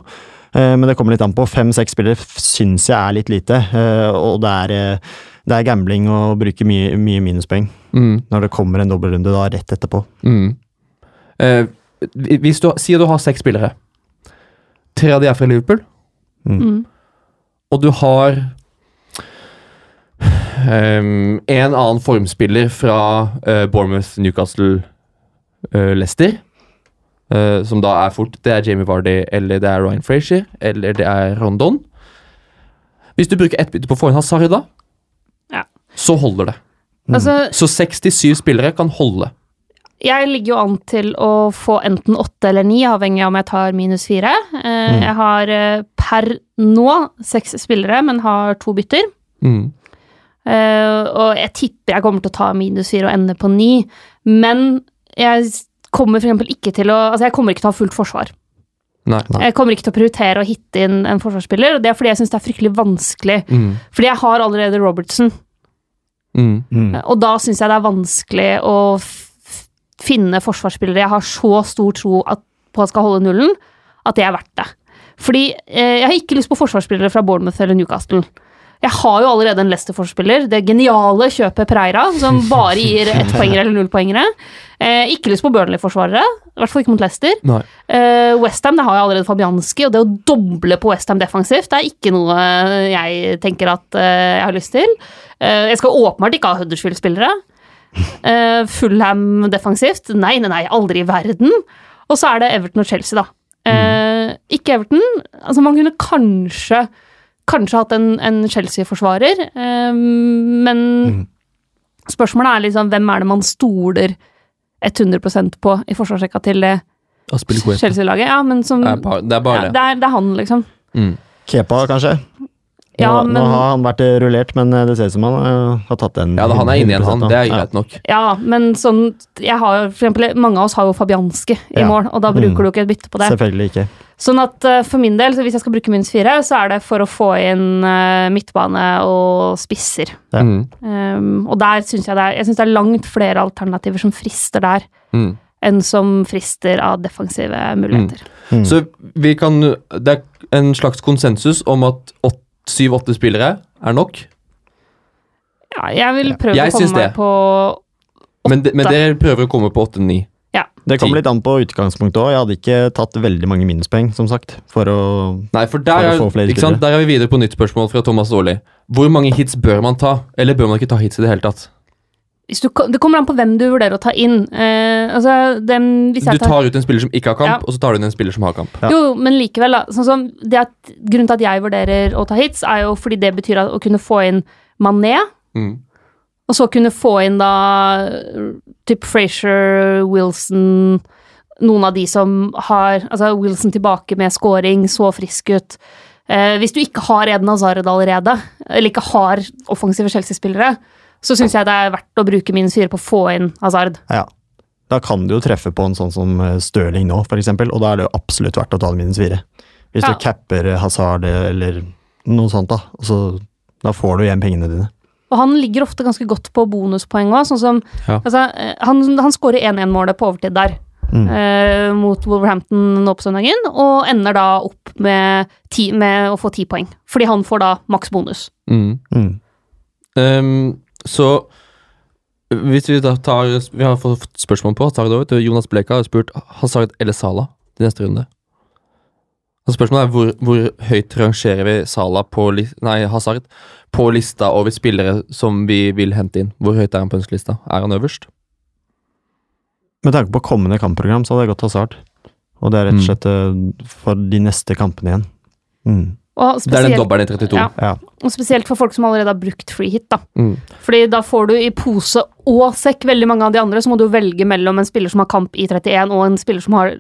[0.55, 1.45] Eh, Men det kommer litt an på.
[1.49, 4.99] Fem-seks spillere syns jeg er litt lite, eh, og det er, eh,
[5.49, 8.23] det er gambling å bruke mye, mye minuspoeng Mm.
[8.31, 10.05] når det kommer en dobbeltrunde da rett etterpå.
[10.25, 10.57] Mm.
[11.41, 11.67] Eh,
[12.15, 13.73] hvis du sier du har seks spillere,
[14.97, 15.81] tre av de er fra Liverpool,
[16.49, 16.85] Mm.
[17.73, 18.53] og du har
[20.69, 22.99] um, en annen formspiller fra
[23.47, 24.83] uh, Bournemouth, Newcastle,
[25.75, 26.39] uh, Leicester,
[27.35, 30.93] eh, som da er fort Det er Jamie Vardy, eller det er Ryan Frazier, eller
[30.93, 31.81] det er Rondon.
[33.17, 34.63] Hvis du bruker ett bytte på forhånd Hazard da,
[35.53, 35.65] Ja.
[35.95, 36.55] så holder det.
[37.13, 39.31] Altså, Så 67 spillere kan holde.
[40.05, 43.47] jeg ligger jo an til å få enten åtte eller ni, avhengig av om jeg
[43.47, 44.31] tar minus fire.
[44.53, 45.01] mm.
[45.03, 49.03] Jeg har eh, per nå seks spillere, men har to bytter.
[49.43, 49.73] Mm.
[50.49, 53.87] Uh, og jeg tipper jeg kommer til å ta minus fire og ende på ni.
[54.25, 54.83] Men
[55.19, 55.51] jeg
[55.95, 58.31] kommer for eksempel ikke til å Altså, jeg kommer ikke til å ha fullt forsvar.
[59.09, 59.23] Nei.
[59.33, 59.43] Nei.
[59.47, 62.11] Jeg kommer ikke til å prioritere å hitte inn en forsvarsspiller, og det er fordi
[62.11, 63.39] jeg syns det er fryktelig vanskelig.
[63.49, 63.71] Mm.
[63.97, 65.33] Fordi jeg har allerede Robertson,
[66.37, 66.63] Mm.
[66.71, 66.93] Mm.
[67.09, 69.15] og da syns jeg det er vanskelig å f
[69.99, 72.39] finne forsvarsspillere jeg har så stor tro at,
[72.71, 73.57] på at skal holde nullen,
[74.07, 74.67] at det er verdt det.
[75.19, 78.23] Fordi eh, jeg har ikke lyst på forsvarsspillere fra Bournemouth eller Newcastle.
[78.85, 83.75] Jeg har jo allerede en Leicester-forspiller, det geniale kjøpet Preira, som bare gir ettpoengere eller
[83.75, 84.23] nullpoengere.
[84.79, 87.35] Eh, ikke lyst på Burnley-forsvarere, i hvert fall ikke mot Leicester.
[87.43, 91.89] Eh, Westham har jeg allerede Fabianski, og det å doble på Westham defensivt det er
[91.91, 92.37] ikke noe
[92.93, 94.95] jeg tenker at eh, jeg har lyst til.
[95.43, 97.33] Eh, jeg skal åpenbart ikke ha Huddersfield-spillere.
[98.23, 100.13] Eh, Fullham defensivt?
[100.15, 101.51] Nei, nei, nei, aldri i verden.
[102.09, 103.27] Og så er det Everton og Chelsea, da.
[103.69, 105.03] Eh, ikke Everton.
[105.43, 106.87] Altså, man kunne kanskje
[107.49, 111.23] Kanskje hatt en, en Chelsea-forsvarer, eh, men mm.
[112.13, 114.17] spørsmålet er liksom hvem er det man stoler
[114.85, 116.75] 100% på i forsvarsrekka til det
[117.29, 118.29] Chelsea-laget?
[118.29, 119.73] Ja, men som Det er bare, det er bare ja, det.
[119.75, 120.65] det, er, det er han, liksom.
[120.95, 121.17] Mm.
[121.49, 122.19] Kepa, kanskje?
[122.99, 125.35] Nå, Ja, nå men- har han vært rullert, men eh, det ser ut som han
[125.47, 126.33] uh, har tatt den.
[126.37, 127.21] Ja, da, han er inne igjen, han.
[127.21, 127.93] Det er greit nok.
[128.09, 131.87] Ja, men sånn jeg har, for eksempel, Mange av oss har jo Fabianski i Ja.
[131.87, 132.65] mål, og da bruker Mm.
[132.65, 133.29] du ikke et bytte på det.
[133.31, 133.87] Selvfølgelig ikke.
[134.19, 136.69] Sånn at uh, for min del, så hvis jeg skal bruke minus fire, så er
[136.71, 140.11] det for å få inn uh, midtbane og spisser.
[140.35, 140.43] Ja.
[140.43, 140.67] Mm.
[140.83, 144.11] Um, og der syns jeg det er Jeg synes det er langt flere alternativer som
[144.11, 144.83] frister der,
[145.15, 145.37] Mm.
[145.63, 148.27] enn som frister av defensive muligheter.
[148.51, 148.65] Mm.
[148.67, 152.13] Så vi kan Det er en slags konsensus om at
[152.71, 154.21] syv-åtte spillere er nok.
[155.79, 157.29] Ja, jeg vil prøve Jeg å komme meg på
[158.49, 158.95] Men, de, men Åtte.
[158.97, 160.23] dere prøver å komme på åtte-ni.
[160.89, 162.31] Det kommer litt an på utgangspunktet òg.
[162.33, 165.01] Jeg hadde ikke tatt veldig mange minuspoeng, som sagt, for å
[165.53, 166.79] Nei, for For der å er, få flere ikke sant?
[166.79, 166.81] spillere.
[166.81, 168.55] der er vi videre på nytt spørsmål fra Thomas Aarli.
[168.89, 171.45] Hvor mange hits bør man ta, eller bør man ikke ta hits i det hele
[171.45, 171.67] tatt?
[172.49, 174.47] Hvis du, Det kommer an på hvem du vurderer å ta inn.
[174.53, 177.59] Eh, altså, dem, hvis Du tar, tar ut en spiller som ikke har kamp, Ja.
[177.67, 178.71] og så tar du inn en spiller som har kamp.
[178.83, 178.89] Ja.
[178.91, 179.85] Jo, men likevel, da.
[179.93, 180.73] Sånn som det at,
[181.05, 183.81] grunnen til at jeg vurderer å ta hits, er jo fordi det betyr at, å
[183.81, 184.43] kunne få inn
[184.81, 185.19] Mané,
[185.57, 185.79] Mm.
[186.49, 188.09] og så kunne få inn da
[188.87, 191.01] typ Frazier, Wilson
[191.61, 195.77] Noen av de som har Altså Wilson tilbake med scoring, så frisk ut.
[196.29, 200.77] Eh, hvis du ikke har Eden Hazard allerede, eller ikke har offensive Chelsea-spillere,
[201.23, 203.99] så syns jeg det er verdt å bruke minus fire på å få inn Hazard.
[204.11, 204.25] Ja.
[204.89, 207.83] Da kan du jo treffe på en sånn som eh, Stirling nå, for eksempel, og
[207.83, 209.43] da er det jo absolutt verdt å ta minus fire.
[209.93, 210.13] Hvis Ja.
[210.15, 211.83] du capper eh, Hazard eller
[212.27, 212.79] noe sånt, da.
[213.05, 213.39] Så,
[213.85, 214.89] da får du igjen pengene dine.
[215.31, 218.21] Og han ligger ofte ganske godt på bonuspoeng òg, sånn som Ja.
[218.25, 220.79] altså, eh, Han, han skårer 1-1-målet på overtid der.
[221.13, 221.27] Mm.
[221.33, 226.51] eh, mot Wolverhampton nå på søndagen, og ender da opp med, ti, med å få
[226.53, 226.87] ti poeng.
[227.09, 228.51] Fordi han får da maks bonus.
[228.69, 228.99] Mm.
[229.15, 229.41] Mm.
[230.17, 231.29] Ehm, så
[232.49, 235.35] hvis vi da tar Vi har fått spørsmål på Hazard òg.
[235.43, 236.31] Jonas Bleka har spurt
[236.63, 238.25] Hazard eller Sala til neste runde.
[239.69, 243.45] Og spørsmålet er hvor, hvor høyt rangerer vi Sala på Nei, Hazard
[243.93, 246.53] på lista over spillere som vi vil hente inn.
[246.59, 247.59] Hvor høyt er han på ønskelista?
[247.69, 248.31] Er han øverst?
[250.05, 251.97] Med tanke på kommende kampprogram, så hadde jeg gått Hazard.
[252.63, 253.07] Og det er rett og Mm.
[253.07, 253.87] slett mm.
[253.87, 255.27] for de neste kampene igjen.
[255.87, 256.17] Mm.
[256.39, 257.57] Og Det er den dobbelen i 32.
[257.59, 257.69] Ja.
[257.83, 257.93] Ja.
[258.23, 260.05] og spesielt for folk som allerede har brukt free hit.
[260.13, 260.19] da.
[260.39, 260.53] Mm.
[260.87, 263.99] Fordi da får du i pose og sekk veldig mange av de andre, så må
[263.99, 266.95] du velge mellom en spiller som har kamp i 31, og en spiller som har,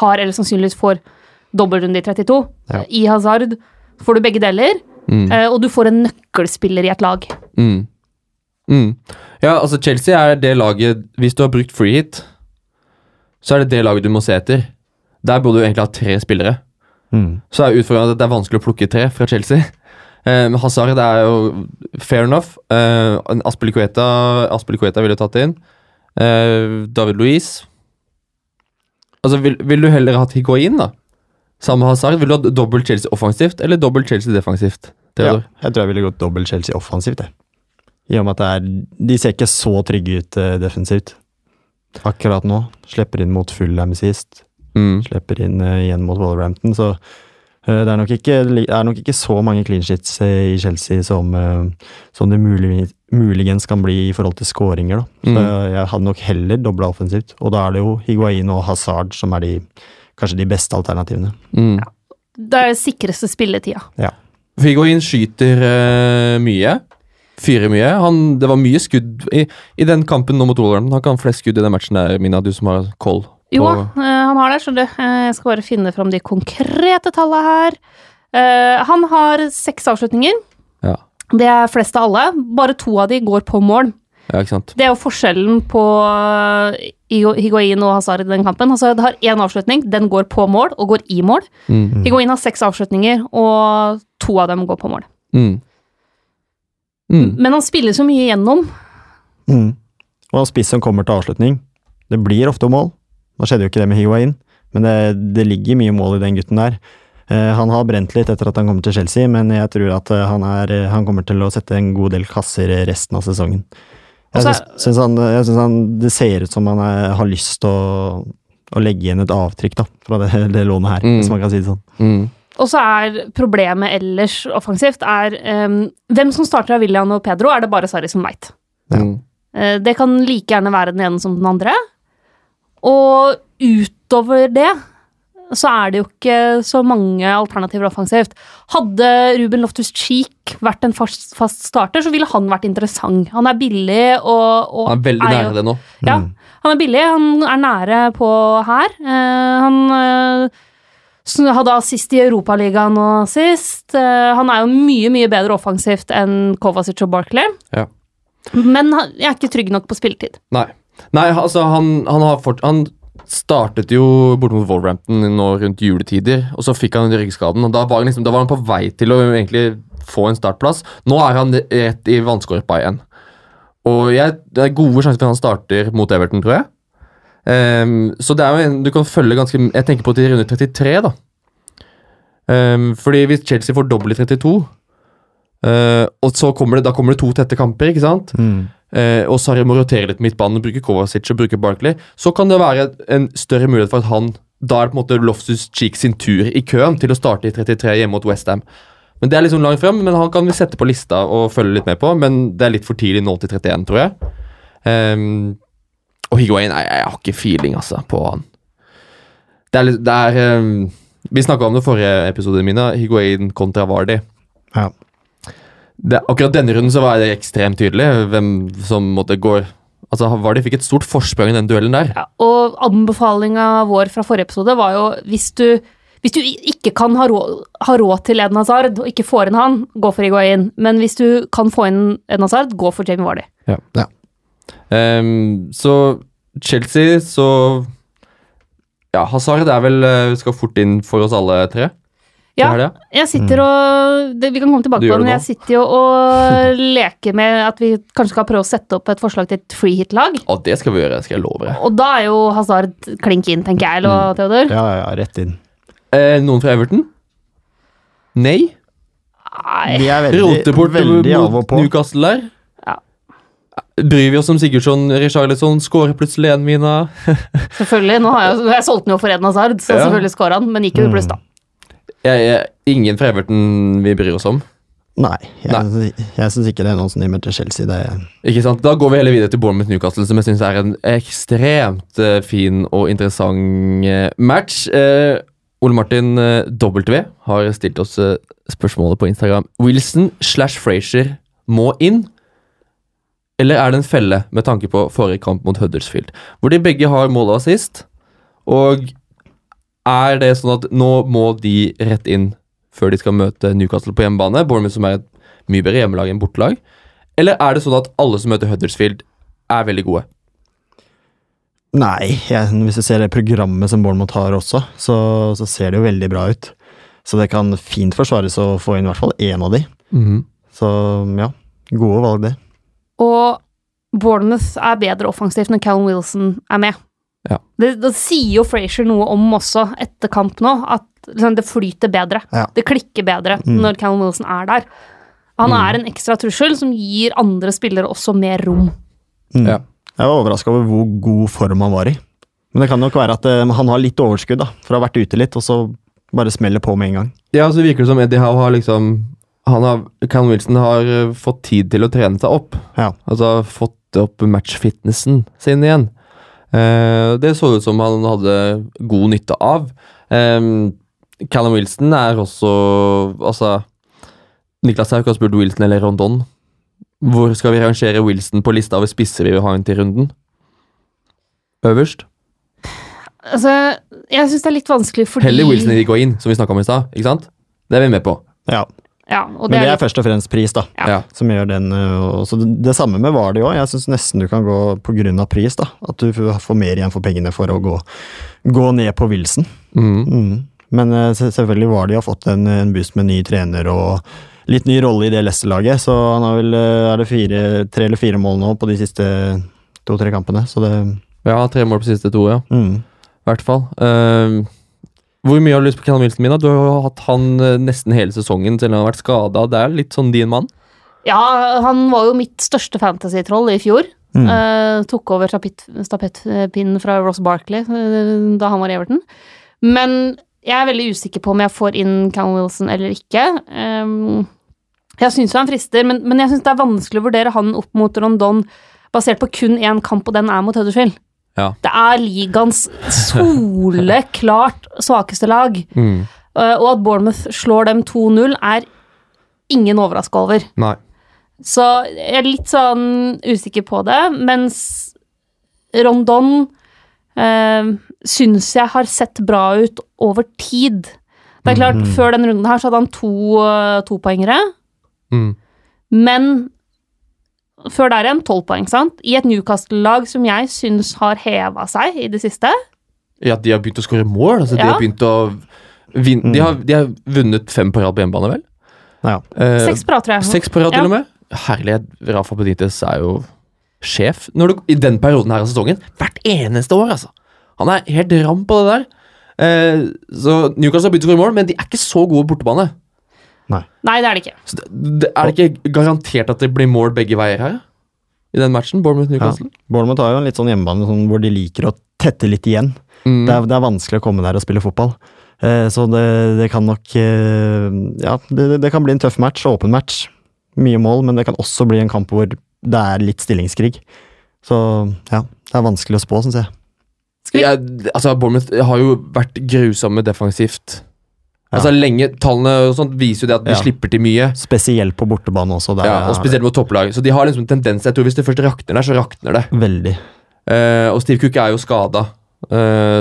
[0.00, 0.98] har eller sannsynligvis får
[1.54, 2.40] dobbeltrunde i 32.
[2.74, 2.82] Ja.
[2.90, 3.54] I Hazard
[4.02, 5.30] får du begge deler, Mm.
[5.30, 7.26] eh, og du får en nøkkelspiller i et lag.
[7.60, 7.86] Mm.
[8.70, 8.96] Mm.
[9.42, 12.24] Ja, altså Chelsea er det laget Hvis du har brukt free hit,
[13.44, 14.62] så er det det laget du må se etter.
[15.24, 16.54] Der burde du egentlig ha tre spillere.
[17.14, 17.30] Mm.
[17.54, 19.62] Så er utfordringen at det er vanskelig å plukke tre fra Chelsea.
[20.24, 21.66] Eh, Hazard Hazard er jo
[22.02, 22.56] fair enough.
[22.72, 25.54] Eh, Aspelikueta ville tatt inn.
[26.18, 27.68] Eh, David Louise.
[29.24, 30.90] Altså, vil, vil du heller hatt Higuain, da?
[31.62, 32.18] Samme Hazard.
[32.20, 34.92] Vil du ha dobbelt Chelsea offensivt eller dobbelt Chelsea defensivt?
[35.20, 37.30] Ja, jeg tror jeg ville gått dobbelt Chelsea offensivt, jeg.
[38.10, 41.14] I og med at det er De ser ikke så trygge ut uh, defensivt.
[42.04, 42.64] Akkurat nå.
[42.90, 44.42] Slipper inn mot Fulham sist.
[44.74, 45.02] Mm.
[45.06, 48.98] Slipper inn eh, igjen mot Wolverhampton, så eh, det er, nok ikke, det er nok
[49.00, 51.30] ikke så mange clean sheets eh, i Chelsea som,
[52.12, 55.02] som det mulig, muligens kan bli i forhold til skåringer.
[55.04, 55.30] Da.
[55.30, 55.74] Så Mm.
[55.74, 57.34] jeg hadde nok heller dobla offensivt.
[57.40, 59.52] Og da er det jo Higuain og Hazard som er de,
[60.18, 61.30] kanskje de beste alternativene.
[61.56, 61.78] Mm.
[62.50, 63.80] Det er sikreste spilletida.
[64.60, 66.76] Higuain skyter uh, mye.
[67.42, 67.88] Fyrer mye.
[67.98, 69.44] Han, det var mye skudd i,
[69.78, 70.94] i den kampen nå mot Wolverhampton.
[70.94, 73.24] Han kan flest skudd i den matchen der, Mina, du som har koll.
[73.54, 75.02] Jo, på- eh, han har det, skjønner du.
[75.02, 77.76] Eh, Jeg skal bare finne fram de konkrete tallene her.
[78.34, 80.32] Eh, han har seks avslutninger.
[80.82, 80.96] Ja.
[81.32, 82.32] Det er flest av alle.
[82.54, 83.92] Bare to av de går på mål.
[84.32, 84.72] ja, ikke sant.
[84.76, 85.82] Det er jo forskjellen på
[87.10, 88.70] Higuain og Hazard i den kampen.
[88.72, 91.42] Hazard har én avslutning, den går på mål og går i mål.
[91.68, 92.02] Mm.
[92.04, 95.04] Higuain har seks avslutninger, og to av dem går på mål.
[95.34, 95.60] Mm.
[97.12, 97.36] Mm.
[97.38, 98.64] Men han spiller så mye igjennom.
[99.48, 99.76] Mm.
[100.32, 101.60] Og en spiss som kommer til avslutning.
[102.10, 102.92] Det blir ofte mål.
[103.38, 104.34] Nå skjedde jo ikke det med Higuain,
[104.74, 104.94] men det,
[105.36, 106.78] det ligger mye mål i den gutten der.
[107.32, 110.12] Eh, han har brent litt etter at han kommer til Chelsea, men jeg tror at
[110.12, 113.24] eh, han, er, eh, han kommer til å sette en god del kasser resten av
[113.26, 113.64] sesongen.
[114.34, 115.12] Jeg syns, syns han,
[115.60, 118.24] han Det ser ut som han er, har lyst til å,
[118.74, 121.20] å legge igjen et avtrykk da, fra det, det lånet her, Mm.
[121.20, 121.82] hvis man kan si det sånn.
[122.02, 122.24] Mm.
[122.54, 125.34] Og så er problemet ellers offensivt er
[125.66, 125.78] um,
[126.14, 128.52] Hvem som starter av William og Pedro, er det bare Sarri som veit.
[128.94, 129.00] Ja.
[129.54, 131.74] Eh, det kan like gjerne være den ene som den andre.
[132.84, 134.72] Og utover det
[135.54, 138.32] så er det jo ikke så mange alternativer offensivt.
[138.72, 139.06] Hadde
[139.38, 143.28] Ruben Loftus-Cheek vært en fast, fast starter, så ville han vært interessant.
[143.36, 145.74] Han er billig og, og Han er veldig jo- nære det nå.
[146.08, 146.30] Ja, Mm.
[146.64, 147.02] han er billig.
[147.12, 148.30] Han er nære på
[148.66, 148.96] her.
[149.04, 153.94] Uh, han uh, hadde assist i Europaligaen nå sist.
[153.94, 157.46] Uh, han er jo mye, mye bedre offensivt enn Kovacic og Barkley.
[157.76, 157.86] Ja.
[158.54, 160.40] Men han, jeg er ikke trygg nok på spilletid.
[160.56, 160.66] Nei.
[161.16, 162.62] Nei, altså, han, han har fort...
[162.66, 162.86] Han
[163.30, 167.64] startet jo borte mot Wolverhampton nå rundt juletider, og så fikk han ryggskaden.
[167.64, 170.82] og da var, liksom, da var han på vei til å egentlig få en startplass.
[171.08, 173.00] Nå er han rett i vannskorpa igjen.
[173.88, 176.66] Og jeg, det er gode sjanser for at han starter mot Everton, tror jeg.
[177.44, 180.46] Um, så det er jo en du kan følge ganske Jeg tenker på til runde
[180.48, 181.10] 33, da.
[182.48, 184.54] Um, fordi hvis Chelsea får dobbel i 32,
[185.64, 188.34] eh, og så kommer det, da kommer det to tette kamper, ikke sant?
[188.38, 188.64] Mm.
[188.94, 192.60] Uh, og Sarri må rotere litt midtbanen, bruke Kovacic og bruke Barkley, så kan det
[192.62, 194.28] være en større mulighet for at han
[194.62, 197.50] Da er det på en måte Loftus Cheek sin tur i køen til å starte
[197.50, 198.62] i 33 hjemme mot Westham.
[199.20, 201.78] Men Det er liksom langt frem, men han kan vi sette på lista og følge
[201.78, 202.14] litt med på.
[202.16, 204.32] Men det er litt for tidlig nå til 31, tror jeg.
[204.84, 205.56] Um,
[206.30, 208.44] og Higuain jeg, jeg har ikke feeling altså, på han.
[209.72, 210.90] Det er det er, um,
[211.30, 214.18] Vi snakka om det forrige episoden min, Higuain kontra Vardi.
[214.76, 214.90] Ja.
[215.96, 218.52] Det, akkurat denne runden så var det ekstremt tydelig hvem
[218.84, 219.60] som måtte gå
[220.12, 222.10] Altså Vardy fikk et stort forsprang i den duellen der.
[222.14, 225.80] Ja, og anbefalinga vår fra forrige episode var jo hvis du
[226.24, 229.58] hvis du ikke kan ha råd, ha råd til Eden Hazard og ikke får inn
[229.58, 230.70] han, gå for Iguain.
[230.80, 231.98] Men hvis du kan få inn
[232.32, 233.44] Eden Hazard, gå for Jamie Vardy.
[234.88, 236.22] Ehm, så
[236.64, 237.84] Chelsea, så
[239.12, 241.90] Ja, Hazard er vel eh, skal fort inn for oss alle tre.
[242.56, 242.68] Ja,
[243.10, 246.76] jeg sitter og det, Vi kan komme tilbake på det, men jeg sitter jo og
[246.98, 249.96] leker med at vi kanskje skal prøve å sette opp et forslag til et free
[249.98, 250.36] hit-lag.
[250.46, 251.74] Og det skal vi gjøre, skal jeg love deg.
[251.82, 254.70] Og da er jo Hazard klink inn, tenker jeg, eller Theodor?
[254.70, 255.56] Ja, ja, rett inn.
[256.14, 257.02] Eh, noen fra Everton?
[258.38, 258.60] Nei.
[259.54, 259.96] Nei.
[259.98, 261.78] De er veldig, Roter bort veldig av og på.
[261.82, 262.44] Newcastle der.
[262.86, 262.94] Ja.
[263.98, 266.94] Bryr vi oss om Sigurdsson, Richarlison, skårer plutselig en mina?
[267.80, 268.20] Selvfølgelig.
[268.22, 270.06] Nå har jeg, jeg solgte den jo for Eden Hazard, så Ja.
[270.06, 271.38] selvfølgelig skårer han, men gikk jo i pluss, da.
[272.24, 272.60] Jeg, jeg,
[272.94, 274.62] ingen fra Everton vi bryr oss om.
[275.20, 276.08] Nei, jeg, Nei.
[276.34, 277.86] jeg syns ikke det er noen som driver til Chelsea.
[277.86, 278.80] Det er Ikke sant?
[278.82, 282.40] Da går vi heller videre til Bournemouth Newcastle, som jeg syns er en ekstremt uh,
[282.42, 284.88] fin og interessant uh, match.
[284.90, 285.38] Uh,
[285.84, 286.34] Ole Martin
[286.80, 288.16] W har stilt oss
[288.72, 289.66] spørsmålet på Instagram.
[289.78, 291.34] Wilson slash Frazier
[291.68, 292.22] må inn,
[293.60, 297.10] eller er det en felle med tanke på forrige kamp mot Huddersfield, hvor de begge
[297.12, 298.06] har mål og assist?
[298.64, 299.04] Og
[300.08, 302.52] er det sånn at nå må de rett inn
[302.94, 304.66] før de skal møte Newcastle på hjemmebane?
[304.68, 305.26] Bournemouth som er et
[305.72, 306.76] mye bedre hjemmelag enn bortelag?
[307.40, 309.24] Eller er det sånn at alle som møter Huddersfield,
[309.72, 310.26] er veldig gode?
[311.94, 315.16] Nei, jeg, hvis du ser det programmet som Bournemouth har også, så,
[315.58, 316.72] så ser det jo veldig bra ut.
[317.24, 319.80] Så det kan fint forsvares å få inn i hvert fall én av de.
[320.74, 320.88] Så
[321.38, 321.48] ja,
[321.94, 322.52] gode valg, det.
[323.22, 323.62] Og
[324.20, 326.98] Bournemouth er bedre offensivt når Callum Wilson er med.
[327.50, 327.58] Ja.
[327.78, 332.08] Det, det sier jo Frazier noe om også etter kamp nå, at liksom, det flyter
[332.12, 332.40] bedre.
[332.52, 332.66] Ja.
[332.74, 333.80] Det klikker bedre Mm.
[333.82, 334.84] når Callum Wilson er der.
[335.58, 335.76] Han Mm.
[335.80, 338.90] er en ekstra trussel som gir andre spillere også mer rom.
[339.54, 339.66] Mm.
[339.68, 339.78] Ja.
[340.18, 342.16] Jeg var overraska over hvor god form han var i.
[342.74, 345.06] Men det kan nok være at eh, han har litt overskudd, da, for å ha
[345.06, 345.94] vært ute litt, og så
[346.34, 347.32] bare smeller på med en gang.
[347.54, 349.24] Ja, så virker det som Eddie Howe har liksom
[349.66, 352.74] han har, Callum Wilson har eh, fått tid til å trene seg opp.
[352.98, 353.12] Ja.
[353.26, 356.08] Altså fått opp matchfitnessen sin igjen.
[356.74, 358.54] Eh, det så ut som han hadde
[358.98, 359.88] god nytte av.
[360.28, 360.94] Um,
[361.50, 362.68] Callum Wilson er også
[363.44, 363.68] Altså
[364.86, 366.42] Niklas Hauk har spurt Wilson eller Rondon.
[367.24, 370.28] Hvor skal vi rangere Wilson på lista over spisser vi vil ha inn til runden?
[371.84, 372.26] Øverst?
[373.44, 373.70] Altså,
[374.32, 376.72] jeg syns det er litt vanskelig fordi Heller Wilson i gå inn, som vi snakka
[376.72, 377.08] om i stad.
[377.12, 377.48] Ikke sant?
[377.88, 378.38] Det er vi med på.
[378.72, 378.84] Ja.
[379.30, 381.22] Ja, og Men det det er først og fremst pris, da, Ja.
[381.32, 381.86] Som gjør den
[382.44, 383.74] så det, det samme med Vardy òg.
[383.78, 384.98] Jeg syns nesten du kan gå
[385.40, 385.86] av pris, da.
[386.06, 387.98] At du får mer igjen for pengene for å gå,
[388.68, 389.64] gå ned på Wilson.
[389.96, 390.24] Mm.
[390.28, 390.64] Mm.
[390.90, 394.20] Men se- selvfølgelig Vardy har fått en, en boost med ny trener og
[394.68, 397.58] litt ny rolle i det Leicester-laget, så han har vel er det fire,
[397.92, 399.24] tre eller fire mål nå på de siste
[400.08, 400.92] to-tre kampene, så det
[401.44, 402.60] Ja, tre mål på de siste to, ja.
[402.72, 402.94] mm.
[403.44, 403.82] I hvert fall.
[404.00, 404.62] Ehm,
[405.44, 406.56] Hvor mye har du lyst på Callum Wilson, Mina?
[406.60, 409.66] Du har jo hatt han eh, nesten hele sesongen selv om han har vært skada.
[409.68, 410.70] Det er litt sånn din mann.
[411.28, 411.40] Ja,
[411.84, 414.08] han var jo mitt største fantasy-troll i fjor.
[414.34, 414.48] Mm.
[414.48, 419.20] Uh, tok over stapettpinnen fra Ross Barkley uh, da han var i Everton.
[419.84, 423.44] Men jeg er veldig usikker på om jeg får inn Callum Wilson eller ikke.
[423.68, 424.46] Um,
[425.20, 427.90] jeg syns han frister, men, men jeg syns det er vanskelig å vurdere han opp
[427.94, 428.64] mot Rondon
[429.14, 431.14] basert på kun én kamp, og den er mot Huddersfield.
[431.56, 431.68] Ja.
[431.84, 435.76] Det er ligaens soleklart svakeste lag.
[435.94, 436.24] Mm.
[436.54, 438.86] Eh, og at Bournemouth slår dem 2-0, er
[439.74, 440.64] ingen overraska over.
[440.80, 440.94] Nei.
[441.64, 443.04] Så jeg er litt sånn
[443.46, 444.78] usikker på det, mens
[445.94, 446.66] Rondon
[447.38, 447.92] eh,
[448.26, 451.06] syns jeg har sett bra ut over tid.
[451.64, 453.30] Det er klart, før denne runden her så hadde han to
[453.62, 454.58] eh, topoengere,
[455.32, 455.54] Mm.
[456.12, 456.44] men
[457.92, 459.18] før der igjen tolv poeng, sant?
[459.24, 462.70] I et Newcastle-lag som jeg syns har heva seg i det siste.
[463.44, 464.62] Ja, de har begynt å skåre mål.
[464.64, 465.32] Altså, De har begynt å
[466.14, 468.62] vinne de, har, de har vunnet fem på rad på hjemmebane, vel?
[469.24, 469.40] Ja.
[469.56, 470.44] Eh, Seks bra, tror jeg.
[470.48, 471.00] Seks på rad, Ja.
[471.02, 471.26] til og med.
[471.66, 473.44] Herlighet, Rafa Benitez er jo
[474.04, 475.98] sjef når du, i den perioden her av sesongen.
[476.20, 477.28] Hvert eneste år, altså.
[477.80, 479.06] Han er helt ram på det der.
[479.64, 482.54] Eh, så Newcastle har begynt å skåre mål, men de er ikke så gode på
[482.56, 482.88] bortebane.
[483.72, 484.56] Nei, det er det ikke.
[484.68, 484.88] Så det,
[485.22, 487.78] det, er det ikke garantert at det blir mål begge veier her?
[488.54, 489.02] I den matchen?
[489.02, 489.70] Bournemouth-Newcastle?
[489.90, 492.92] Bournemouth har jo en litt sånn hjemmebane sånn, hvor de liker å tette litt igjen.
[493.24, 493.46] Mm.
[493.48, 495.14] Det, er, det er vanskelig å komme der og spille fotball.
[495.64, 496.26] Eh, så det,
[496.60, 497.88] det kan nok eh,
[498.20, 500.26] Ja, det, det kan bli en tøff match, åpen match.
[500.76, 503.96] Mye mål, men det kan også bli en kamp hvor det er litt stillingskrig.
[504.64, 504.76] Så
[505.32, 506.70] ja, det er vanskelig å spå, syns jeg.
[507.54, 507.74] Ja,
[508.14, 511.02] altså, Bournemouth har jo vært grusomme defensivt.
[511.74, 514.50] Altså, lenge, Tallene og sånt viser jo det at de slipper til mye.
[514.58, 515.96] Spesielt på bortebane også.
[515.98, 517.12] Der Ja, og Spesielt mot topplag.
[517.14, 519.58] Så de har liksom en tendens Jeg tror Hvis det først rakner der, så rakner
[519.58, 519.64] det.
[519.72, 520.16] Veldig.
[520.64, 522.26] Uh, og Steve Cook er jo skada,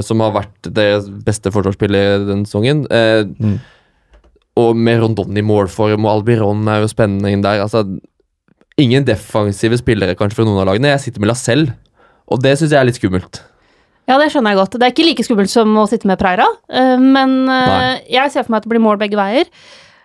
[0.07, 2.85] som har vært deres beste forsvarsspiller denne sesongen.
[2.87, 3.59] Uh, Mm.
[4.55, 7.63] Og med Rondon i målform, og Albiron er jo spennende der.
[7.63, 7.81] Altså,
[8.77, 10.91] ingen defensive spillere kanskje fra noen av lagene.
[10.93, 11.73] Jeg sitter med Lacelle,
[12.29, 13.41] og det syns jeg er litt skummelt.
[14.09, 14.75] Ja, det skjønner jeg godt.
[14.79, 17.93] Det er ikke like skummelt som å sitte med Preira, eh, men eh, Nei.
[18.11, 19.47] jeg ser for meg at det blir mål begge veier.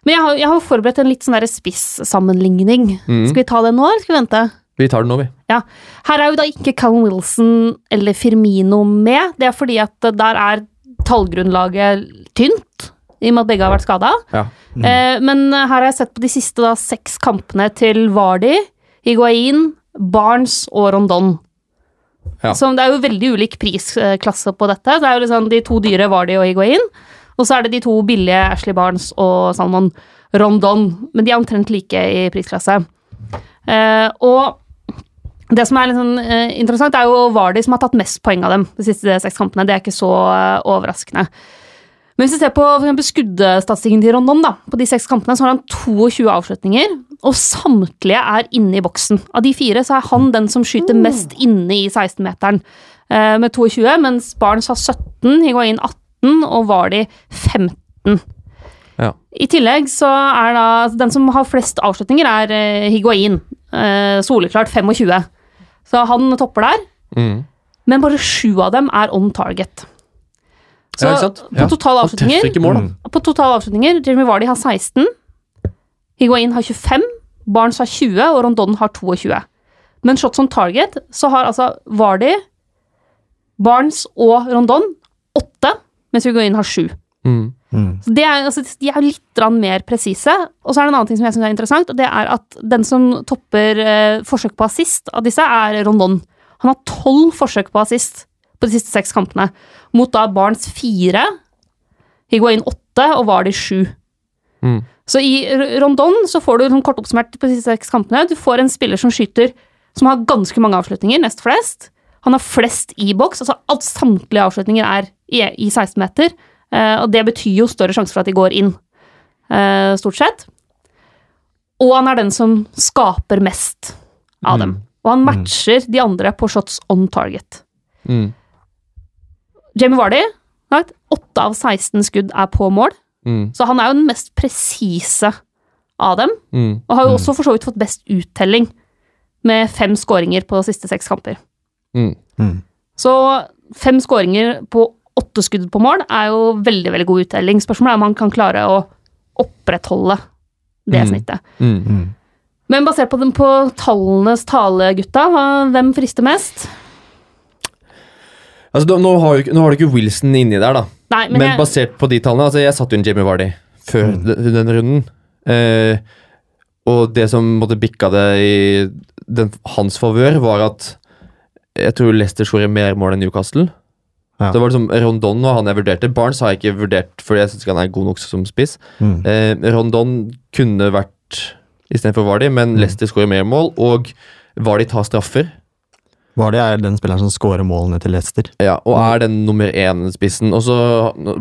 [0.06, 2.92] Men jeg har, jeg har forberedt en litt sånn spissammenligning.
[3.08, 3.24] Mm.
[3.26, 4.42] Skal vi ta den nå, eller skal vi vente?
[4.78, 5.26] Vi tar det nå, vi.
[5.50, 7.50] Her er jo da ikke Callum Wilson
[7.92, 9.34] eller Firmino med.
[9.40, 10.62] Det er fordi at der er
[11.08, 12.06] tallgrunnlaget
[12.38, 14.14] tynt, i og med at begge har vært skada.
[14.30, 14.46] Ja.
[14.78, 14.84] Mm.
[15.26, 18.52] men her har jeg sett på de siste da, seks kampene til Vardi,
[19.02, 21.32] Higuain, Barnes og Rondon.
[22.44, 22.52] Ja.
[22.54, 24.98] Så det er jo veldig ulik prisklasse på dette.
[25.00, 26.84] Det er jo liksom de to dyre Vardi og Higuain,
[27.38, 29.90] og så er det de to billige Ashley Barnes og Salmon
[30.38, 30.88] Rondon.
[31.14, 32.80] Men de er omtrent like i prisklasse.
[33.68, 34.58] Eh, og
[35.54, 38.44] det som er litt sånn, eh, interessant, er jo Vardi som har tatt mest poeng
[38.44, 39.64] av dem de siste seks kampene.
[39.66, 41.28] Det er ikke så eh, overraskende.
[42.18, 45.44] Men hvis vi ser på for skuddstatistikken til Rondon, da, på de seks kampene, så
[45.46, 49.20] har han 22 avslutninger, og samtlige er inne i boksen.
[49.34, 52.58] Av de fire så er han den som skyter mest inne i 16-meteren,
[53.10, 58.18] eh, med 22, mens Barnes har 17, Higuain 18 og Vardi 15.
[58.98, 59.12] Ja.
[59.38, 63.38] I tillegg så er da altså den som har flest avslutninger, er eh, Higuain.
[63.70, 65.12] Eh, soleklart 25.
[65.86, 67.44] Så han topper der, Mm.
[67.86, 69.86] men bare sju av dem er on target.
[70.98, 71.42] Så Ja, ikke sant?
[71.54, 72.76] på totale avslutninger mål.
[72.82, 72.88] Mm.
[73.14, 75.06] på total avslutninger, Jeremy Vardy har 16,
[76.18, 77.04] Higuain har 25,
[77.46, 79.38] Barnes har 20 og Rondon har 22.
[80.02, 82.34] Men shots on target så har altså Vardy,
[83.58, 84.82] Barnes og Rondon
[85.38, 85.72] 8,
[86.12, 86.90] mens Higuain har 7.
[87.26, 87.54] Mm.
[87.70, 87.98] Mm.
[88.02, 90.32] Så det er, altså, de er litt mer presise.
[90.64, 92.30] Og så er det en annen ting som jeg synes er interessant, og det er
[92.38, 96.20] at den som topper eh, forsøk på assist av disse, er Rondon.
[96.64, 98.27] Han har tolv forsøk på assist
[98.58, 99.48] på de siste seks kampene,
[99.96, 101.24] mot da Barnes fire,
[102.32, 103.86] Higuain åtte og Vardy sju.
[104.64, 104.82] Mm.
[105.08, 105.46] Så i
[105.80, 108.26] Rondon så får du sånn kort oppsummert på de siste seks kampene.
[108.28, 109.54] Du får en spiller som skyter
[109.96, 111.88] som har ganske mange avslutninger, nest flest.
[112.26, 116.34] Han har flest i boks, altså alt samtlige avslutninger er i, i 16 meter.
[116.74, 118.74] Eh, og det betyr jo større sjanse for at de går inn,
[119.48, 120.44] eh, stort sett.
[121.80, 123.94] Og han er den som skaper mest
[124.44, 124.76] av dem.
[125.06, 127.62] Og han matcher de andre på shots on target.
[128.08, 128.32] Mm.
[129.78, 130.22] Jamie Vardy,
[130.74, 132.90] Åtte 8 av 16 skudd er på mål,
[133.26, 133.52] Mm.
[133.56, 135.30] så han er jo den mest presise
[136.00, 136.30] av dem.
[136.52, 136.82] Mm.
[136.88, 138.68] Og har jo også for så vidt fått best uttelling,
[139.44, 141.36] med fem skåringer på de siste seks kamper.
[141.94, 142.14] Mm.
[142.38, 142.62] Mm.
[142.98, 143.12] Så
[143.74, 147.60] fem skåringer på åtte skudd på mål er jo veldig veldig god uttelling.
[147.60, 148.86] Spørsmålet er om han kan klare å
[149.38, 150.18] opprettholde
[150.88, 151.08] det Mm.
[151.08, 151.40] snittet.
[151.60, 151.84] Mm.
[151.86, 152.14] Mm.
[152.68, 155.28] Men basert på, den, på tallenes tale, gutta,
[155.72, 156.68] hvem frister mest?
[158.74, 160.84] Altså, da, nå, har du, nå har du ikke Wilson inni der, da.
[161.14, 163.46] Nei, Men, men, jeg, basert på de tallene altså Jeg satte jo inn Jamie Vardy
[163.88, 164.24] før Mm.
[164.26, 165.04] den, den runden.
[165.48, 165.96] Eh,
[166.88, 168.54] og det som måtte bikka det i
[169.28, 170.90] den, hans favør, var at
[171.78, 173.68] jeg tror Leicester skårer mer mål enn Newcastle.
[174.40, 174.50] Ja.
[174.52, 176.10] Det var liksom Rondon og han jeg vurderte.
[176.14, 178.76] Barnes har jeg ikke vurdert, fordi jeg syns han er god nok som spiss.
[179.00, 179.16] Mm.
[179.26, 180.12] Eh, Rondon
[180.54, 181.40] kunne vært
[181.90, 182.80] istedenfor Vardy, men Mm.
[182.84, 184.12] Leicester skårer mer mål, og
[184.60, 185.48] Vardy tar straffer.
[186.38, 188.46] Vardy er den spilleren som scorer målene til Leicester.
[188.62, 190.52] Ja, og er den nummer én-spissen.
[190.54, 190.76] Og så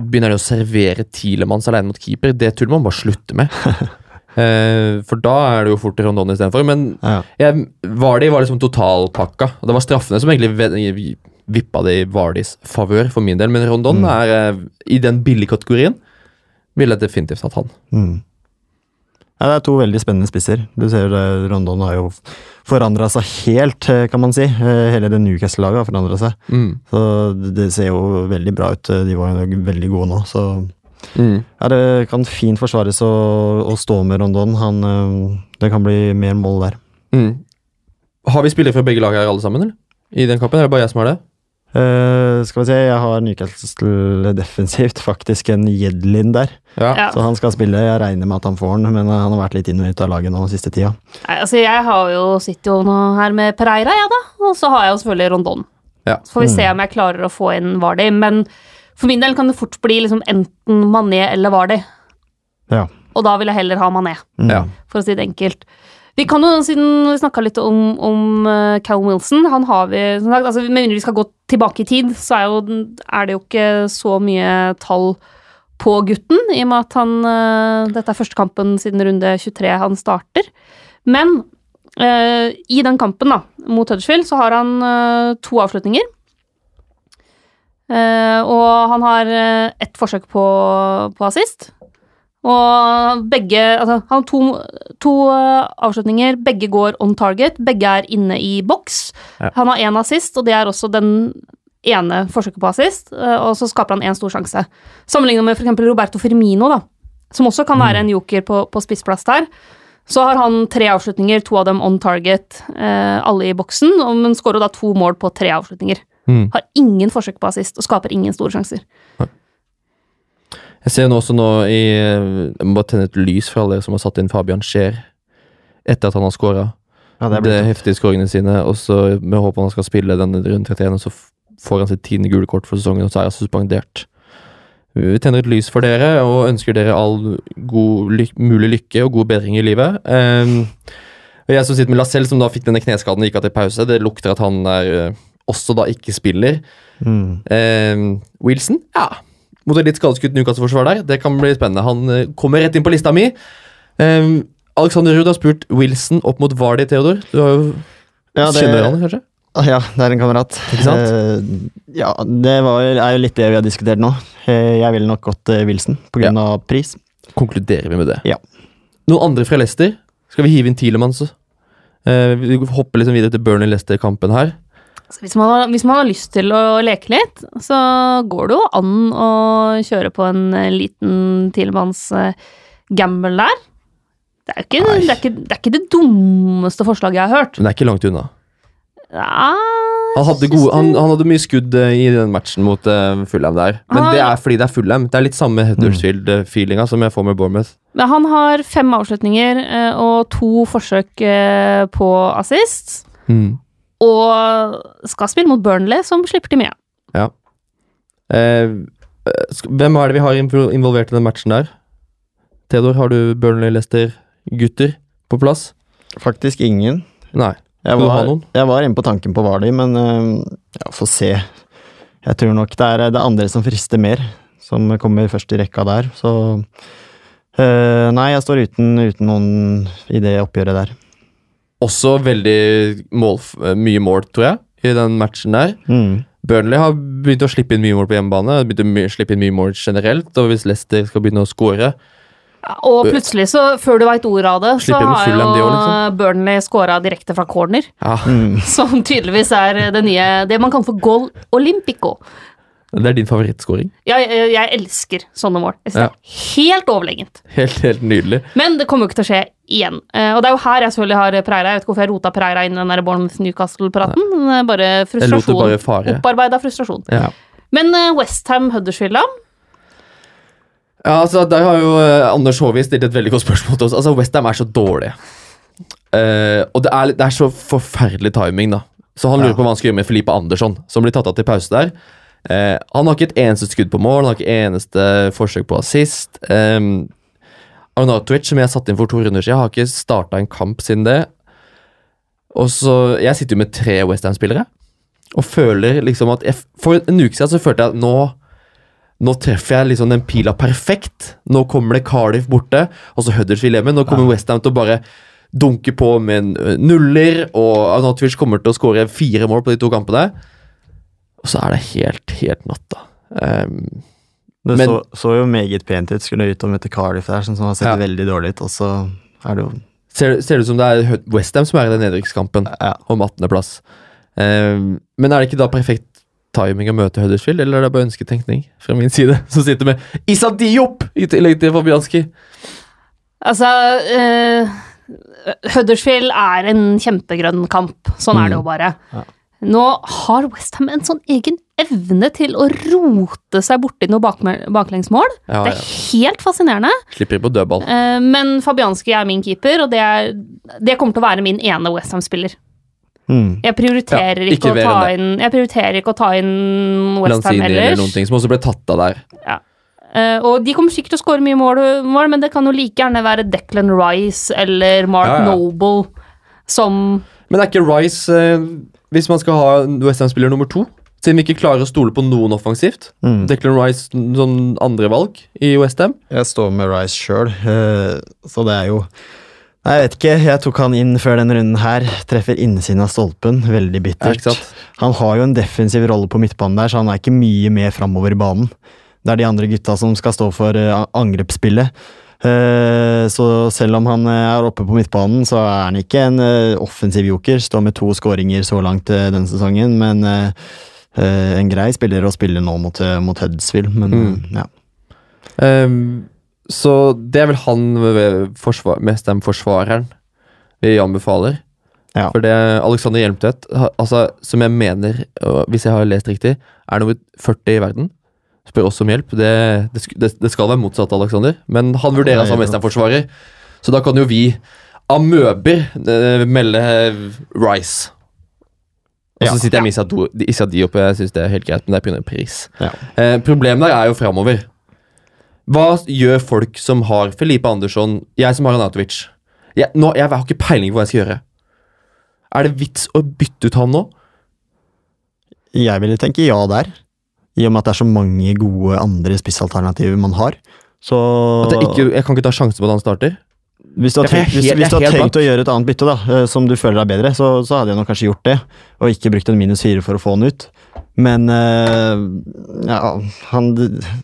[0.10, 2.34] begynner de å servere Tilemanns alene mot keeper.
[2.34, 3.54] Det tuller man bare slutte med.
[4.42, 6.66] eh, for da er det jo fort Rondon istedenfor.
[6.68, 7.22] Men Ja.
[7.40, 9.52] jeg, Vardy var liksom totalpakka.
[9.62, 11.18] Og det var straffene som egentlig
[11.48, 13.50] vippa det i Vardys favør, for min del.
[13.54, 14.10] Men Rondon Mm.
[14.10, 14.56] er eh,
[14.88, 15.96] i den billige kategorien.
[16.78, 17.70] Ville jeg definitivt hatt han.
[17.94, 18.24] Mm.
[19.38, 20.64] Ja, det er to veldig spennende spisser.
[20.80, 22.08] Du ser det, Rondon har jo
[22.68, 24.44] forandra seg helt, eh, kan man si.
[24.48, 26.34] Eh, Hele det Newcastle-laget har forandra seg.
[26.50, 26.80] Mm.
[26.90, 27.02] Så
[27.54, 28.82] det- ser jo veldig bra ut.
[28.84, 30.68] De var jo veldig gode nå, så
[31.16, 31.44] Mm.
[31.62, 34.56] ja, det kan fint forsvares å, å stå med Rondon.
[34.56, 36.78] Han, eh, det kan bli mer mål der.
[37.14, 37.38] Mm.
[38.28, 39.62] Har vi spillere fra begge lag her, alle sammen?
[39.62, 39.74] eller?
[40.12, 40.60] I den kampen?
[40.60, 41.20] Er det bare jeg som har det?
[41.76, 46.52] Eh, skal vi se, jeg har Newcastle defensivt, faktisk en Jedlin der.
[46.78, 47.10] Ja.
[47.14, 47.80] Så han skal spille.
[47.82, 50.02] Jeg regner med at han får den, men han har vært litt inn og ut
[50.06, 50.94] av laget nå siste tida.
[51.28, 54.22] nei, altså, jeg har jo, sitter jo nå her med Pereira, jeg, da.
[54.46, 55.66] Og så har jeg jo selvfølgelig Rondon.
[56.08, 56.20] Ja.
[56.24, 58.12] Så får vi se om jeg klarer å få inn Vardi.
[58.14, 58.46] Men
[58.96, 61.82] for min del kan det fort bli liksom enten Mané eller Vardi.
[62.72, 62.86] Ja.
[63.18, 64.50] Og da vil jeg heller ha Mané, Mm.
[64.52, 64.64] Ja.
[64.88, 65.66] for å si det enkelt.
[66.18, 70.02] Vi kan jo, siden vi snakka litt om, om eh, Callum Wilson Han har vi
[70.18, 73.28] som sagt, altså, Med mindre vi skal gå tilbake i tid, så er, jo, er
[73.28, 75.14] det jo ikke så mye tall
[75.78, 79.78] på gutten, i og med at han eh, Dette er første kampen siden runde 23
[79.84, 80.50] han starter.
[81.08, 81.38] Men
[82.02, 83.38] uh, i den kampen da,
[83.70, 86.04] mot Huddersfield så har han uh, to avslutninger.
[87.88, 89.32] Uh, og han har
[89.80, 90.44] ett forsøk på,
[91.16, 91.70] på assist.
[92.48, 94.42] Og begge Altså, han har to,
[95.04, 96.40] to eh, avslutninger.
[96.46, 97.60] Begge går on target.
[97.60, 99.12] Begge er inne i boks.
[99.42, 99.52] Ja.
[99.58, 101.10] Han har én assist, og det er også den
[101.88, 103.12] ene forsøket på assist.
[103.14, 104.66] eh, og så skaper han én stor sjanse.
[105.08, 105.84] Sammenlignet med f.eks.
[105.84, 106.82] Roberto Firmino, da,
[107.34, 109.50] som også kan være en joker på, på spissplass der.
[110.08, 114.38] Så har han tre avslutninger, to av dem on target, eh, alle i boksen, men
[114.40, 116.00] skårer da to mål på tre avslutninger.
[116.28, 116.46] Mm.
[116.54, 118.86] Har ingen forsøk på assist og skaper ingen store sjanser.
[120.88, 123.92] Jeg ser nå også nå i Jeg må bare tenne et lys for alle som
[123.92, 125.02] har satt inn Fabian Scheer
[125.88, 126.64] etter at han har scora.
[127.20, 130.18] Ja, det er er heftige skåringene sine, og så med håp om han skal spille
[130.20, 131.12] denne rundt 31, og så
[131.64, 134.04] får han sitt tiende gule kort for sesongen, og så er han suspendert.
[134.98, 137.38] Vi tenner et lys for dere og ønsker dere all
[137.72, 140.00] god ly mulig lykke og god bedring i livet.
[140.04, 140.68] Um,
[141.48, 143.56] og jeg som sitter med Lacelle, som da fikk denne kneskaden og gikk av til
[143.56, 146.60] pause, det lukter at han er, eh, også da ikke spiller.
[147.00, 147.48] mm.
[147.48, 149.08] Um, Wilson, ja.
[149.68, 151.02] Mot et litt skadeskutt Newcastle-forsvar der.
[151.08, 151.84] Det kan bli spennende.
[151.86, 153.30] Han eh, kommer rett inn på lista mi.
[154.00, 154.46] Um,
[154.80, 157.20] Alexander Ruud har spurt Wilson opp mot Vardy, Theodor.
[157.32, 157.64] Du har jo
[158.38, 159.22] ja, det, Kjenner han kanskje?
[159.58, 160.60] Ah, Ja, det er en kamerat.
[160.72, 161.12] Ikke sant?
[161.12, 162.14] Uh, ja,
[162.48, 164.14] det var, er jo litt det vi har diskutert nå.
[164.46, 166.94] Uh, jeg ville nok gått uh, Wilson på grunn av pris.
[167.36, 168.22] Konkluderer vi med det.
[168.30, 168.38] Ja.
[169.10, 169.98] Noen andre fra Leicester?
[170.32, 171.28] Skal vi hive inn Tielemann, så?
[172.08, 174.54] Eh, vi hopper liksom videre til Burnley-Leicester-kampen her.
[175.08, 177.78] Så hvis, man har, hvis man har lyst til å leke litt, så
[178.28, 179.28] går det jo an å
[179.88, 182.48] kjøre på en eh, liten Tilemanns eh,
[182.92, 183.62] gamble der.
[184.48, 187.56] Det er, ikke, det, er ikke, det er ikke det dummeste forslaget jeg har hørt.
[187.58, 188.24] Men det er ikke langt unna.
[189.08, 189.54] Ja,
[190.18, 193.56] Han hadde, gode, han, han hadde mye skudd eh, i den matchen mot uh, Fulham
[193.56, 193.78] der.
[193.94, 195.06] Men har, det er fordi det er Fulham.
[195.08, 197.78] Det er litt samme Huddersfield-feelinga som jeg får med Bournemouth.
[197.96, 199.62] Men han har fem avslutninger
[200.04, 201.24] og to forsøk
[201.96, 203.06] på assist.
[203.32, 203.56] Mm.
[204.04, 206.74] Og skal spille mot Burnley, som slipper til mye.
[208.34, 208.74] Eh,
[209.68, 211.70] hvem er det vi har involvert i den matchen der?
[212.72, 214.98] Theodor, har du Burnley-Lester-gutter
[215.32, 215.72] på plass?
[216.20, 217.04] Faktisk ingen.
[217.32, 217.54] Nei.
[217.88, 220.32] Jeg var, jeg var inne på tanken på Vardy, men eh,
[220.82, 221.32] ja, få se.
[222.28, 224.20] Jeg tror nok det er det andre som frister mer,
[224.60, 226.10] som kommer først i rekka der.
[226.18, 226.32] Så
[227.56, 229.48] eh, nei, jeg står uten, uten noen
[230.12, 230.92] i det oppgjøret der.
[231.84, 234.60] Også veldig mål, eh, mye mål, tror jeg,
[234.90, 235.76] i den matchen der.
[235.88, 236.26] Mm.
[236.48, 238.62] Burnley har begynt å slippe inn mye mål på hjemmebane.
[238.70, 241.94] Begynt å slippe inn mye mål generelt, og hvis Leicester skal begynne å score
[242.84, 246.18] Og plutselig, så før du veit ordet av det, så har jo de liksom?
[246.20, 247.86] Burnley skåra direkte fra corner.
[248.02, 248.18] ja.
[248.26, 248.60] Mm.
[248.76, 252.18] Som tydeligvis er det nye Det man kaller for goal olympico.
[252.88, 253.90] Det er din favorittskåring?
[254.08, 255.74] Jeg, jeg, jeg elsker sånne mål.
[255.84, 256.08] Jeg synes Ja.
[256.08, 257.42] Det er helt overlegent.
[257.58, 258.40] Helt, helt nydelig.
[258.56, 259.98] Men det kommer jo ikke til å skje igjen.
[260.16, 261.74] Eh, og det er jo her jeg selvfølgelig har Pereira.
[261.74, 264.24] Jeg vet ikke hvorfor jeg rota Pereira inn i den Bournemouth-Newcastle-praten.
[264.56, 265.60] er Bare frustrasjon.
[265.60, 266.16] bare fare.
[266.16, 267.04] Opparbeida frustrasjon.
[267.12, 267.28] Ja.
[267.76, 269.26] Men uh, Westham Huddersfield, da?
[271.06, 273.94] Ja, altså, Der har jo eh, Anders Håvi stilt et veldig godt spørsmål til oss.
[274.00, 275.14] Altså, Westham er så dårlige.
[276.16, 278.86] Uh, og det er, det er så forferdelig timing, da.
[279.18, 279.58] Så han lurer Ja.
[279.58, 281.92] på hva han skal gjøre med Filipe Andersson, som blir tatt av til pause der.
[282.50, 285.80] Eh, han har ikke et eneste skudd på mål, han har ikke eneste forsøk på
[285.82, 286.40] assist.
[286.48, 286.80] Eh,
[287.98, 291.06] Arnatovic, som jeg satte inn for to runder siden, har ikke starta en kamp siden
[291.08, 291.26] det.
[292.58, 294.66] Og så, Jeg sitter jo med tre Westham-spillere
[295.36, 298.18] og føler liksom at jeg, For en uke siden så følte jeg at nå
[299.18, 301.32] nå treffer jeg liksom den pila perfekt.
[301.50, 302.84] Nå kommer det Cardiff borte,
[303.18, 303.96] og så Huddersfield hjemme.
[303.98, 305.00] Nå kommer Westham til å bare
[305.58, 309.80] dunke på med en, nuller, og Arnautovic kommer til å skåre fire mål på de
[309.82, 310.28] to kampene.
[311.48, 313.06] Og så er det helt, helt natta.
[313.32, 314.04] Um,
[314.68, 316.22] Det Men- så, så jo meget pent ut.
[316.26, 317.96] Skulle ut og møte Cardiff der, som har sett Ja.
[317.96, 318.62] veldig dårlig ut.
[318.66, 318.90] Og så
[319.46, 319.70] er det jo
[320.12, 322.94] ser, ser det ut som det er Westham som er i den nedrykkskampen Ja.
[323.08, 323.80] om 18.-plass.
[324.36, 328.08] Um, men er det ikke da perfekt timing å møte Huddersfield, eller er det bare
[328.10, 332.26] ønsketenkning fra min side, som sitter med Issa Diop i tillegg til Fabianski?
[333.46, 333.70] Altså
[334.18, 334.68] uh,
[335.74, 338.12] Huddersfield er en kjempegrønn kamp.
[338.20, 338.96] Sånn er det jo bare.
[339.14, 339.24] Ja.
[339.66, 344.42] Nå har Westham en sånn egen evne til å rote seg borti noe bak
[344.74, 345.30] baklengsmål.
[345.50, 345.78] Ja, Det ja.
[345.78, 346.92] er helt fascinerende.
[347.16, 347.82] Slipper på dødball.
[347.86, 350.32] Eh, men Fabianski er min keeper, og det, er,
[350.82, 352.54] det kommer til å være min ene Westham-spiller.
[353.30, 353.64] mm.
[353.66, 356.54] Jeg prioriterer Ja, ikke ikke, inn Jeg prioriterer ikke å ta inn
[357.24, 359.24] Westham Lanzini eller noen ting, som også ble tatt av der.
[360.18, 362.72] Eh, og de kommer sikkert til å skåre mye mål, mål, men det kan jo
[362.74, 365.50] like gjerne være Declan Rice eller Mark Ja, ja.
[365.50, 366.08] Noble
[366.68, 368.64] som Men er ikke Rice, eh,
[369.16, 369.70] hvis man skal ha
[370.04, 370.86] Westham-spiller nummer to
[371.24, 373.10] Siden vi ikke klarer å stole på noen offensivt.
[373.26, 373.48] Mm.
[373.50, 376.14] Declan Rice sånn andrevalg i Westham.
[376.30, 377.50] Jeg står med Rice sjøl,
[378.46, 379.00] så det er jo
[379.88, 382.06] Jeg vet ikke, jeg tok han inn før denne runden her.
[382.30, 383.64] Treffer innsiden av stolpen.
[383.66, 384.46] Veldig bittert.
[385.02, 387.96] Han har jo en defensiv rolle på midtbanen der, så han er ikke mye med
[387.98, 388.70] framover i banen.
[389.26, 391.92] Det er de andre gutta som skal stå for eh, angrepsspillet.
[392.46, 396.40] Eh, så selv om han eh, er oppe på midtbanen, så er han ikke en
[396.44, 397.62] eh, offensiv joker.
[397.64, 400.24] Står med to skåringer så langt denne sesongen, men
[401.18, 404.34] en grei spiller å spille nå mot, mot Hudsville, men Mm.
[404.54, 404.66] ja.
[405.58, 406.28] Um,
[406.70, 410.06] så det er vel han forsvar, mest den forsvareren
[410.84, 411.58] vi anbefaler.
[412.14, 412.28] Ja.
[412.30, 413.66] For det Alexander Hjelmtvedt,
[413.98, 415.24] altså, som jeg mener,
[415.72, 416.54] hvis jeg har lest riktig,
[416.86, 418.12] er nummer 40 i verden.
[418.78, 419.32] Spør oss om hjelp.
[419.34, 419.54] Det,
[419.94, 422.66] det, det, skal være motsatt, Alexander, men han vurderes som Ja, ja.
[422.66, 423.26] Mestham-forsvarer.
[423.82, 424.52] Så da kan jo vi
[425.10, 426.82] amøber eh, melde
[427.58, 428.12] Rice.
[429.42, 429.58] Og så Ja.
[429.58, 432.12] sitter jeg med Issa Diop, og jeg syns det er helt greit, men det er
[432.12, 432.22] pga.
[432.26, 432.70] pris.
[432.80, 432.90] Ja.
[433.18, 434.66] Eh, problemet der er jo framover.
[435.68, 439.28] Hva gjør folk som har Felipe Andersson, jeg som har Anatovic?
[439.76, 441.42] Jeg, nå, jeg har ikke peiling på hva jeg skal gjøre.
[442.56, 444.10] Er det vits å bytte ut han nå?
[445.74, 446.88] Jeg ville tenke ja der.
[447.58, 450.56] I og med at det er så mange gode andre spissalternativer man har.
[451.02, 451.18] Så
[451.66, 453.38] At jeg, ikke, jeg kan ikke ta sjansen på at han starter?
[453.98, 456.16] Hvis du har tenkt, hvis, hvis du har tenkt å gjøre et annet bytte, da,
[456.30, 458.56] eh, som du føler er bedre, så, så hadde jeg nok kanskje gjort det.
[459.02, 460.68] Og ikke brukt en minus fire for å få han ut.
[461.18, 462.26] Men eh,
[462.90, 463.00] ja,
[463.54, 463.72] han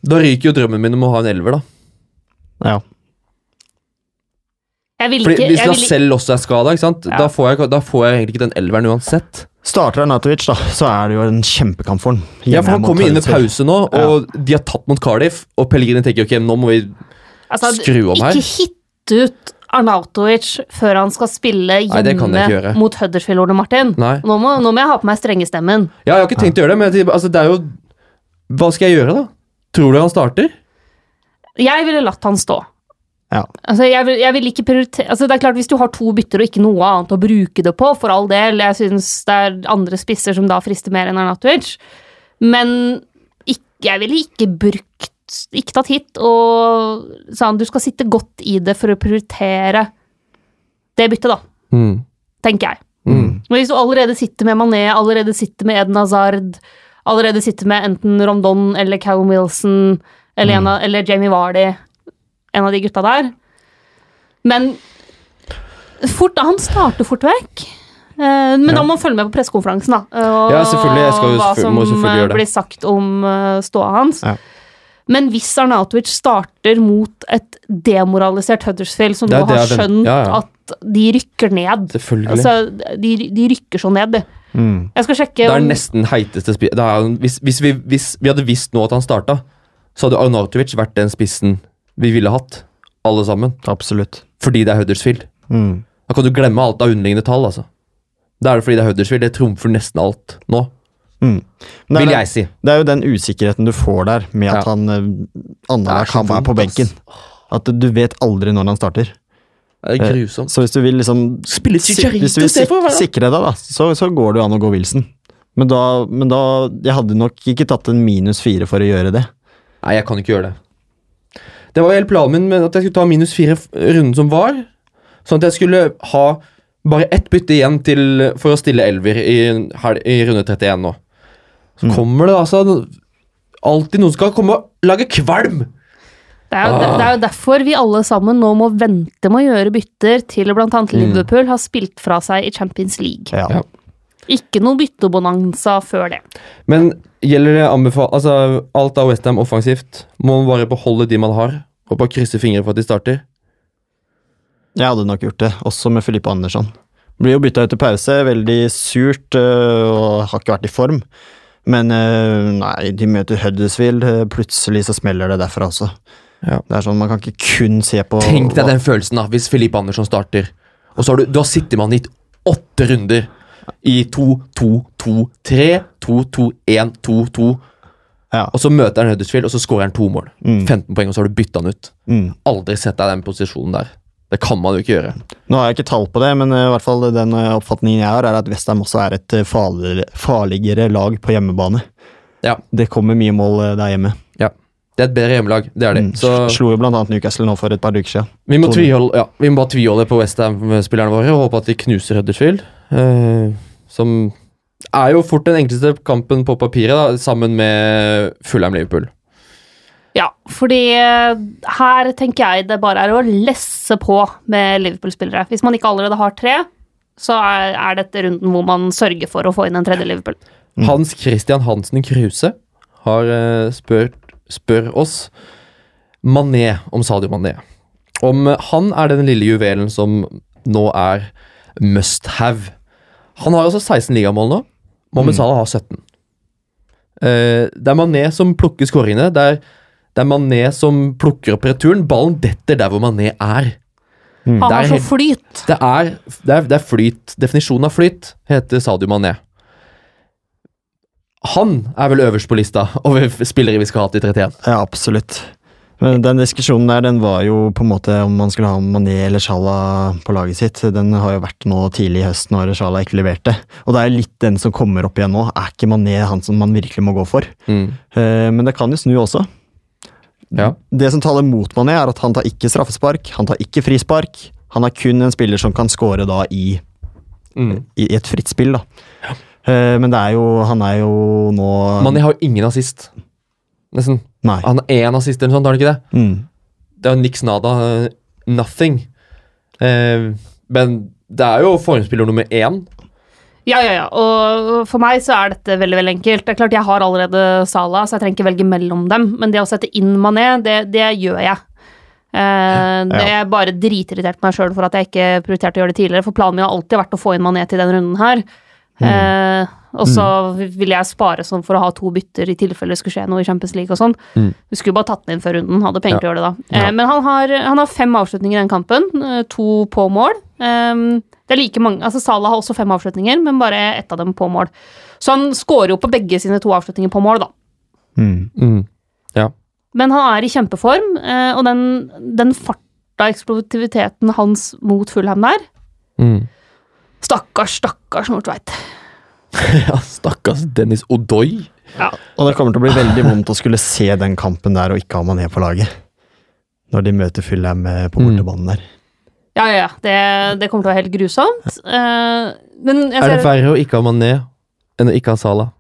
[0.06, 1.62] Da ryker jo drømmen min om å ha en elver, da.
[2.70, 2.76] Ja.
[5.04, 7.18] Jeg vil Fordi Hvis jeg vil, Lacelle også er skada, Ja.
[7.18, 9.46] da, får jeg- da får jeg egentlig ikke den elveren uansett.
[9.64, 12.24] Starter Arnautovic, da, så er det jo en kjempekamp for han.
[12.44, 15.46] Ja, for Han kommer inn i pause nå, og de har tatt mot Cardiff.
[15.56, 16.80] Og Pellegrini tenker ok, nå må vi
[17.48, 18.36] altså, skru om her.
[18.36, 23.96] Ikke hit ut Arnautovic før han skal spille hjemme Nei, mot Huddersfield, Ole Martin.
[23.98, 25.88] Nå må, nå må jeg ha på meg strengestemmen.
[26.04, 27.62] Ja, jeg har ikke tenkt å gjøre det, men altså, det er jo
[28.60, 29.24] Hva skal jeg gjøre, da?
[29.74, 30.52] Tror du han starter?
[31.58, 32.60] Jeg ville latt han stå.
[33.34, 33.42] Ja.
[33.66, 36.12] Altså, jeg vil, jeg vil ikke prioritere altså, Det er klart Hvis du har to
[36.14, 39.38] bytter og ikke noe annet å bruke det på, for all del, jeg syns det
[39.48, 41.72] er andre spisser som da frister mer enn Arnatovic,
[42.46, 42.76] men
[43.50, 45.10] ikke, jeg ville ikke brukt
[45.56, 49.88] Ikke tatt hit og sa han du skal sitte godt i det for å prioritere
[51.00, 51.40] det byttet, da,
[51.74, 52.04] Mm.
[52.46, 52.78] tenker jeg.
[53.10, 53.42] Mm.
[53.50, 56.60] Men hvis du allerede sitter med Mané, allerede sitter med Eden Hazard,
[57.10, 59.98] allerede sitter med enten Rondon eller Callum Wilson
[60.38, 61.66] eller, en eller Jamie Vardy,
[62.54, 63.32] en av de gutta der
[64.46, 64.74] Men
[66.18, 67.62] fort, han starter fort vekk.
[68.20, 68.74] Eh, Men Ja.
[68.76, 70.00] da må man følge med på pressekonferansen, da.
[70.12, 72.32] Og Ja, selvfølgelig, jeg skal hva som må selvfølgelig gjøre det.
[72.32, 74.22] eh, blir sagt om eh, ståa hans.
[74.24, 74.36] Ja.
[75.08, 80.38] Men hvis Arnautovic starter mot et demoralisert Huddersfield, som nå har skjønt ja, ja.
[80.38, 81.92] at de rykker ned.
[82.30, 84.24] Altså, de, de rykker så ned, de.
[84.56, 84.92] Mm.
[84.96, 88.18] Jeg skal sjekke det er om nesten heiteste spi- det jo- hvis, hvis, vi, hvis
[88.22, 89.42] vi hadde visst nå at han starta,
[89.96, 91.60] så hadde Arnautovic vært den spissen
[92.00, 92.64] vi ville hatt.
[93.06, 93.54] Alle sammen.
[93.68, 94.24] Absolutt.
[94.44, 95.26] Fordi det er Huddersfield.
[95.50, 95.84] Mm.
[96.08, 97.66] Da kan du glemme alt av underliggende tall, altså.
[98.44, 99.24] Det er det fordi det er Huddersfield.
[99.26, 100.66] Det trumfer nesten alt nå,
[101.24, 101.38] Mm.
[101.88, 102.42] Vil det, er, jeg si.
[102.68, 104.74] det er jo den usikkerheten du får der, med at Ja.
[104.74, 105.06] han eh,
[105.72, 106.90] annenhver er kamp er på benken.
[107.54, 109.14] At du vet aldri når han starter.
[109.84, 110.52] Det er grusomt.
[110.52, 113.52] Så hvis du vil liksom Spille Chicharito Hvis du vil for, sik sikre deg, da,
[113.56, 115.06] så, så går det jo an å gå Wilson.
[115.56, 115.80] Men da,
[116.10, 116.40] men da
[116.84, 119.24] Jeg hadde nok ikke tatt en minus fire for å gjøre det.
[119.84, 120.56] Nei, jeg kan ikke gjøre det.
[121.74, 124.58] Det var hele planen min med at jeg skulle ta minus fire runden som var.
[125.26, 126.26] Sånn at jeg skulle ha
[126.86, 128.02] bare ett bytte igjen til,
[128.38, 130.92] for å stille elver i, i runde 31 nå.
[131.80, 132.60] Så kommer det altså
[133.64, 135.64] alltid noen skal komme og lage kvalm!
[136.54, 136.98] Det er, jo, Ah.
[137.00, 140.52] det er jo derfor vi alle sammen nå må vente med å gjøre bytter til
[140.54, 140.82] bl.a.
[140.94, 143.34] Liverpool har spilt fra seg i Champions League.
[143.34, 143.48] Ja.
[143.50, 143.64] Ja.
[144.32, 146.22] Ikke noe byttebonanza før det.
[146.72, 146.92] Men
[147.24, 148.10] gjelder det anbefal...
[148.16, 150.06] Altså, alt av Westham offensivt.
[150.24, 151.60] Må man bare beholde de man har,
[151.90, 153.22] og bare krysse fingre for at de starter?
[154.80, 156.72] Jeg hadde nok gjort det, også med Filippe Andersson.
[157.22, 161.04] Blir jo bytta ut til pause, veldig surt øh, og har ikke vært i form.
[161.70, 165.92] Men øh, nei, de møter Huddersfield, øh, plutselig så smeller det derfra også.
[166.44, 166.58] Ja.
[166.60, 169.48] Det er sånn, Man kan ikke kun se på Tenk deg den følelsen da, hvis
[169.52, 170.50] Filippe Andersson starter.
[170.98, 172.02] Og så har du, du har sittet med han i
[172.50, 173.30] åtte runder.
[173.82, 177.50] I 2-2-2-3, 2-2-1, 2-2.
[178.34, 178.48] Ja.
[178.50, 180.32] Og så møter han Huddersfield, og så skårer han to mål.
[180.42, 180.64] Mm.
[180.66, 181.92] 15 poeng, og så har du bytta han ut.
[182.10, 182.26] Mm.
[182.50, 183.92] Aldri sett deg i den posisjonen der.
[184.34, 185.12] Det kan man jo ikke gjøre.
[185.52, 188.02] Nå har jeg ikke tall på det, men øh, i hvert fall den øh, oppfatningen
[188.02, 191.84] jeg har, er at Westham også er et øh, farligere, farligere lag på hjemmebane.
[192.44, 192.56] Ja.
[192.74, 194.16] Det kommer mye mål der hjemme.
[194.94, 196.04] Det er et bedre hjemmelag, det er det.
[196.12, 196.50] Mm.
[196.54, 198.28] Slo jo annet Newcastle nå for et par uker siden.
[198.48, 201.72] vi må, to- tviholde, ja, vi må bare tviholde på Westham-spillerne våre og håpe at
[201.72, 202.62] de knuser Huddersfield.
[202.94, 203.54] eh,
[203.90, 204.32] som
[204.94, 209.08] er jo fort den enkleste kampen på papiret, da, sammen med Fulham-Liverpool.
[210.14, 211.34] Ja, fordi eh,
[211.80, 215.48] her tenker jeg det bare er å lesse på med Liverpool-spillere.
[215.50, 216.60] Hvis man ikke allerede har tre,
[217.18, 220.38] så er, er dette runden hvor man sørger for å få inn en tredje Liverpool.
[220.78, 220.86] Mm.
[220.90, 222.54] Hans Christian Hansen Kruse
[223.08, 224.14] har eh, spurt,
[224.52, 225.28] spør oss
[226.24, 227.58] Mané om Sadio Mané.
[228.24, 230.24] Om eh, han er den lille juvelen som
[230.64, 231.30] nå er
[231.82, 232.72] must have.
[233.44, 234.64] Han har altså 16 ligamål nå.
[235.14, 235.38] Mohammed Mm.
[235.38, 235.98] Salah har 17.
[237.24, 239.30] Uh, det er Mané som plukker skåringene.
[239.34, 239.60] Det er,
[240.16, 242.08] det er Mané som plukker opp returen.
[242.08, 243.76] Ballen detter der hvor Mané er.
[244.46, 244.60] Mm.
[244.60, 245.64] Han har så flyt.
[245.68, 247.36] Det er, det, er, det er flyt.
[247.40, 249.38] Definisjonen av flyt heter Sadio Mané.
[251.44, 254.54] Han er vel øverst på lista over spillere vi skal ha til 31.
[254.68, 255.42] Ja, absolutt.
[256.04, 259.26] Men den diskusjonen der, den var jo på en måte om man skulle ha Mané
[259.28, 260.82] eller Salah på laget sitt.
[260.96, 263.54] Den har jo vært nå tidlig i høst når Salah ikke leverte.
[263.86, 265.46] Og det er litt den som kommer opp igjen nå.
[265.56, 267.48] Er ikke Mané han som man virkelig må gå for?
[267.70, 267.86] Mm.
[268.20, 269.46] Eh, men det kan jo snu også.
[270.54, 270.74] Ja.
[270.92, 274.50] Det som taler mot Mané, er at han tar ikke straffespark, han tar ikke frispark.
[274.76, 276.80] Han er kun en spiller som kan score da i,
[277.56, 277.84] Mm.
[278.02, 278.80] i et fritt spill, da.
[279.30, 279.36] Eh,
[279.66, 281.12] men det er jo Han er jo
[281.56, 281.68] nå
[282.04, 283.10] Mané har jo ingen assist.
[283.96, 284.20] Nesten.
[284.44, 284.58] Nei.
[284.66, 286.20] Han har én assist eller noe sånt, har han ikke det?
[286.20, 286.34] Mm.
[287.00, 287.72] Det er jo niks nada.
[287.86, 288.08] eh,
[288.48, 288.98] Nothing.
[289.80, 290.34] Eh,
[290.74, 290.98] men
[291.30, 292.82] det er jo formspiller nummer én.
[293.66, 294.08] Ja, ja, ja.
[294.12, 296.44] Og for meg så er dette veldig veldig enkelt.
[296.44, 299.30] Det er klart Jeg har allerede Sala, så jeg trenger ikke velge mellom dem.
[299.40, 301.62] Men det å sette inn Mané, det, det gjør jeg.
[302.34, 305.94] Eh, det er bare dritirritert på meg sjøl for at jeg ikke prioriterte å gjøre
[305.94, 306.26] det tidligere.
[306.28, 308.44] For planen min har alltid vært å få inn Mané til den runden her.
[309.02, 310.24] Eh, og så
[310.58, 313.42] ville jeg spare sånn for å ha to bytter i tilfelle det skulle skje noe
[313.42, 314.16] i Champions League og sånn.
[314.36, 314.54] Mm.
[314.70, 316.20] Vi skulle bare tatt den inn før runden, hadde penger Ja.
[316.20, 316.78] til å gjøre det da.
[316.78, 316.92] Eh, Ja.
[316.92, 320.34] Men han har, han har fem avslutninger i den kampen, eh, to på mål.
[320.60, 324.18] Eh, det er like mange, altså Salah har også fem avslutninger, men bare ett av
[324.18, 324.68] dem på mål.
[325.20, 327.48] Så han scorer jo på begge sine to avslutninger på mål, da.
[328.18, 328.52] Mm.
[328.58, 328.88] Mm.
[329.36, 329.50] Ja.
[329.94, 332.80] Men han er i kjempeform, eh, og den, den farta,
[333.30, 335.58] eksplosiviteten hans mot Fulham der
[336.20, 336.48] Mm.
[337.24, 338.74] Stakkars, stakkars Nordtveit.
[339.88, 341.64] ja, stakkars Dennis Odoi.
[342.38, 345.02] Og det kommer til å bli veldig vondt å skulle se den kampen der og
[345.02, 345.92] ikke ha Mané på laget.
[346.94, 348.28] Når de møter Fulham eh, på Mm.
[348.32, 348.82] bortebanen der.
[349.58, 349.90] Ja, ja, ja.
[350.02, 350.18] Det,
[350.62, 351.78] det kommer til å være helt grusomt.
[351.86, 352.50] Eh,
[352.86, 354.34] men jeg Er det verre å ikke ha Mané
[355.02, 355.72] enn å ikke ha Salah?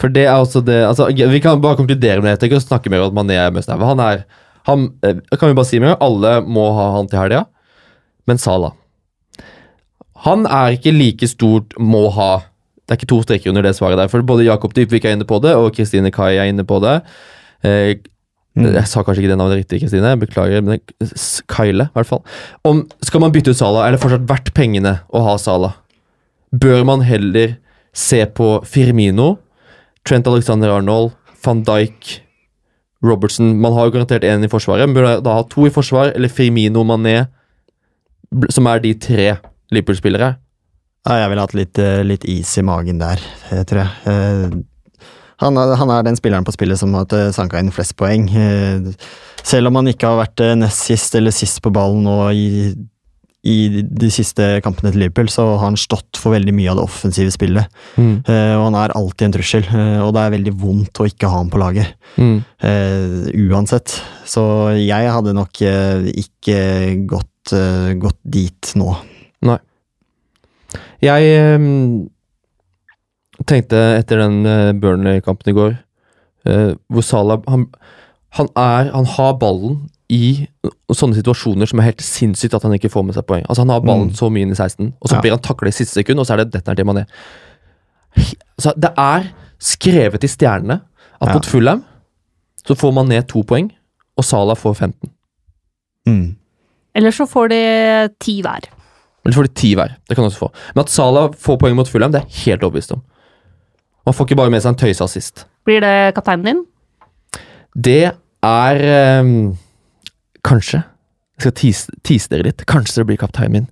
[0.00, 2.50] For det er også det altså, Vi kan bare konkludere med det.
[2.50, 3.70] Jeg å snakke mer om at Mané er mest.
[3.70, 4.24] Han er
[4.66, 7.46] han, eh, Kan vi bare si med en gang, Alle må ha han til helga,
[8.26, 8.74] men Salah
[10.26, 12.30] Han er ikke like stort må ha.
[12.84, 14.10] Det er ikke to streker under det svaret der.
[14.12, 17.00] For både Jakob Dybvik er inne på det, og Kristine Kai er inne på det.
[17.64, 17.94] Eh,
[18.58, 18.72] Mm.
[18.74, 20.16] Jeg sa kanskje ikke det navnet riktig, Kristine.
[20.18, 20.62] Beklager.
[20.62, 20.80] men
[21.48, 22.22] Kyle, i hvert fall.
[22.66, 25.76] Om, skal man bytte ut Salah, er det fortsatt verdt pengene å ha Salah?
[26.50, 27.56] Bør man heller
[27.94, 29.36] se på Firmino,
[30.06, 31.12] Trent Alexander Arnold,
[31.44, 32.20] van Dijk,
[33.00, 34.86] Robertson Man har jo garantert én i forsvaret.
[34.88, 37.28] men Bør da ha to i forsvar, eller Firmino Mané,
[38.50, 39.38] som er de tre
[39.74, 40.34] Liverpool-spillere?
[41.08, 43.90] Ja, jeg ville hatt litt, eh, litt is i magen der, Jeg tror jeg.
[44.06, 44.58] Eh,
[45.40, 48.26] Han er, han er den spilleren på spillet som har eh, sanka inn flest poeng.
[48.28, 48.92] Eh,
[49.42, 52.74] Selv om han ikke har vært eh, nest sist eller sist på ballen nå i,
[53.48, 56.84] i de siste kampene til Liverpool, så har han stått for veldig mye av det
[56.84, 57.72] offensive spillet.
[57.96, 58.18] Mm.
[58.28, 61.30] Eh, Og han er alltid en trussel, eh, og det er veldig vondt å ikke
[61.32, 61.94] ha ham på laget.
[62.20, 62.44] Mm.
[62.60, 63.96] eh, uansett.
[64.28, 64.44] Så
[64.76, 66.60] jeg hadde nok eh, ikke
[67.08, 68.92] gått, eh, gått dit nå.
[71.02, 72.08] Jeg ehm,
[73.48, 75.76] tenkte etter den uh, Burnley-kampen i går,
[76.46, 77.66] eh, hvor Salah han,
[78.36, 79.78] han, er, han har ballen
[80.12, 80.46] i
[80.92, 83.44] sånne situasjoner som er helt sinnssykt at han ikke får med seg poeng.
[83.46, 84.16] Altså Han har ballen Mm.
[84.18, 85.20] så mye inn i 16, og så Ja.
[85.22, 87.06] blir han taklet i siste sekund, og så er det dette han til Mané.
[88.58, 90.80] Altså, det er skrevet i stjernene
[91.20, 91.32] at Ja.
[91.34, 91.84] mot Fulham
[92.66, 93.70] så får Mané to poeng,
[94.18, 95.10] og Salah får 15.
[96.06, 96.36] Mm.
[96.94, 98.66] Eller så får de ti hver.
[99.30, 99.94] Eller får de ti hver.
[100.08, 100.50] Det kan du også få.
[100.74, 103.02] Men at Salah får poeng mot Fulham, det er jeg helt overbevist om.
[104.08, 105.44] Man får ikke bare med seg en tøyseassist.
[105.68, 106.62] Blir det kapteinen din?
[107.78, 108.80] Det er
[109.22, 109.52] um,
[110.42, 110.82] Kanskje.
[111.38, 112.64] Jeg skal tease, tease dere litt.
[112.68, 113.68] Kanskje det blir kapteinen min.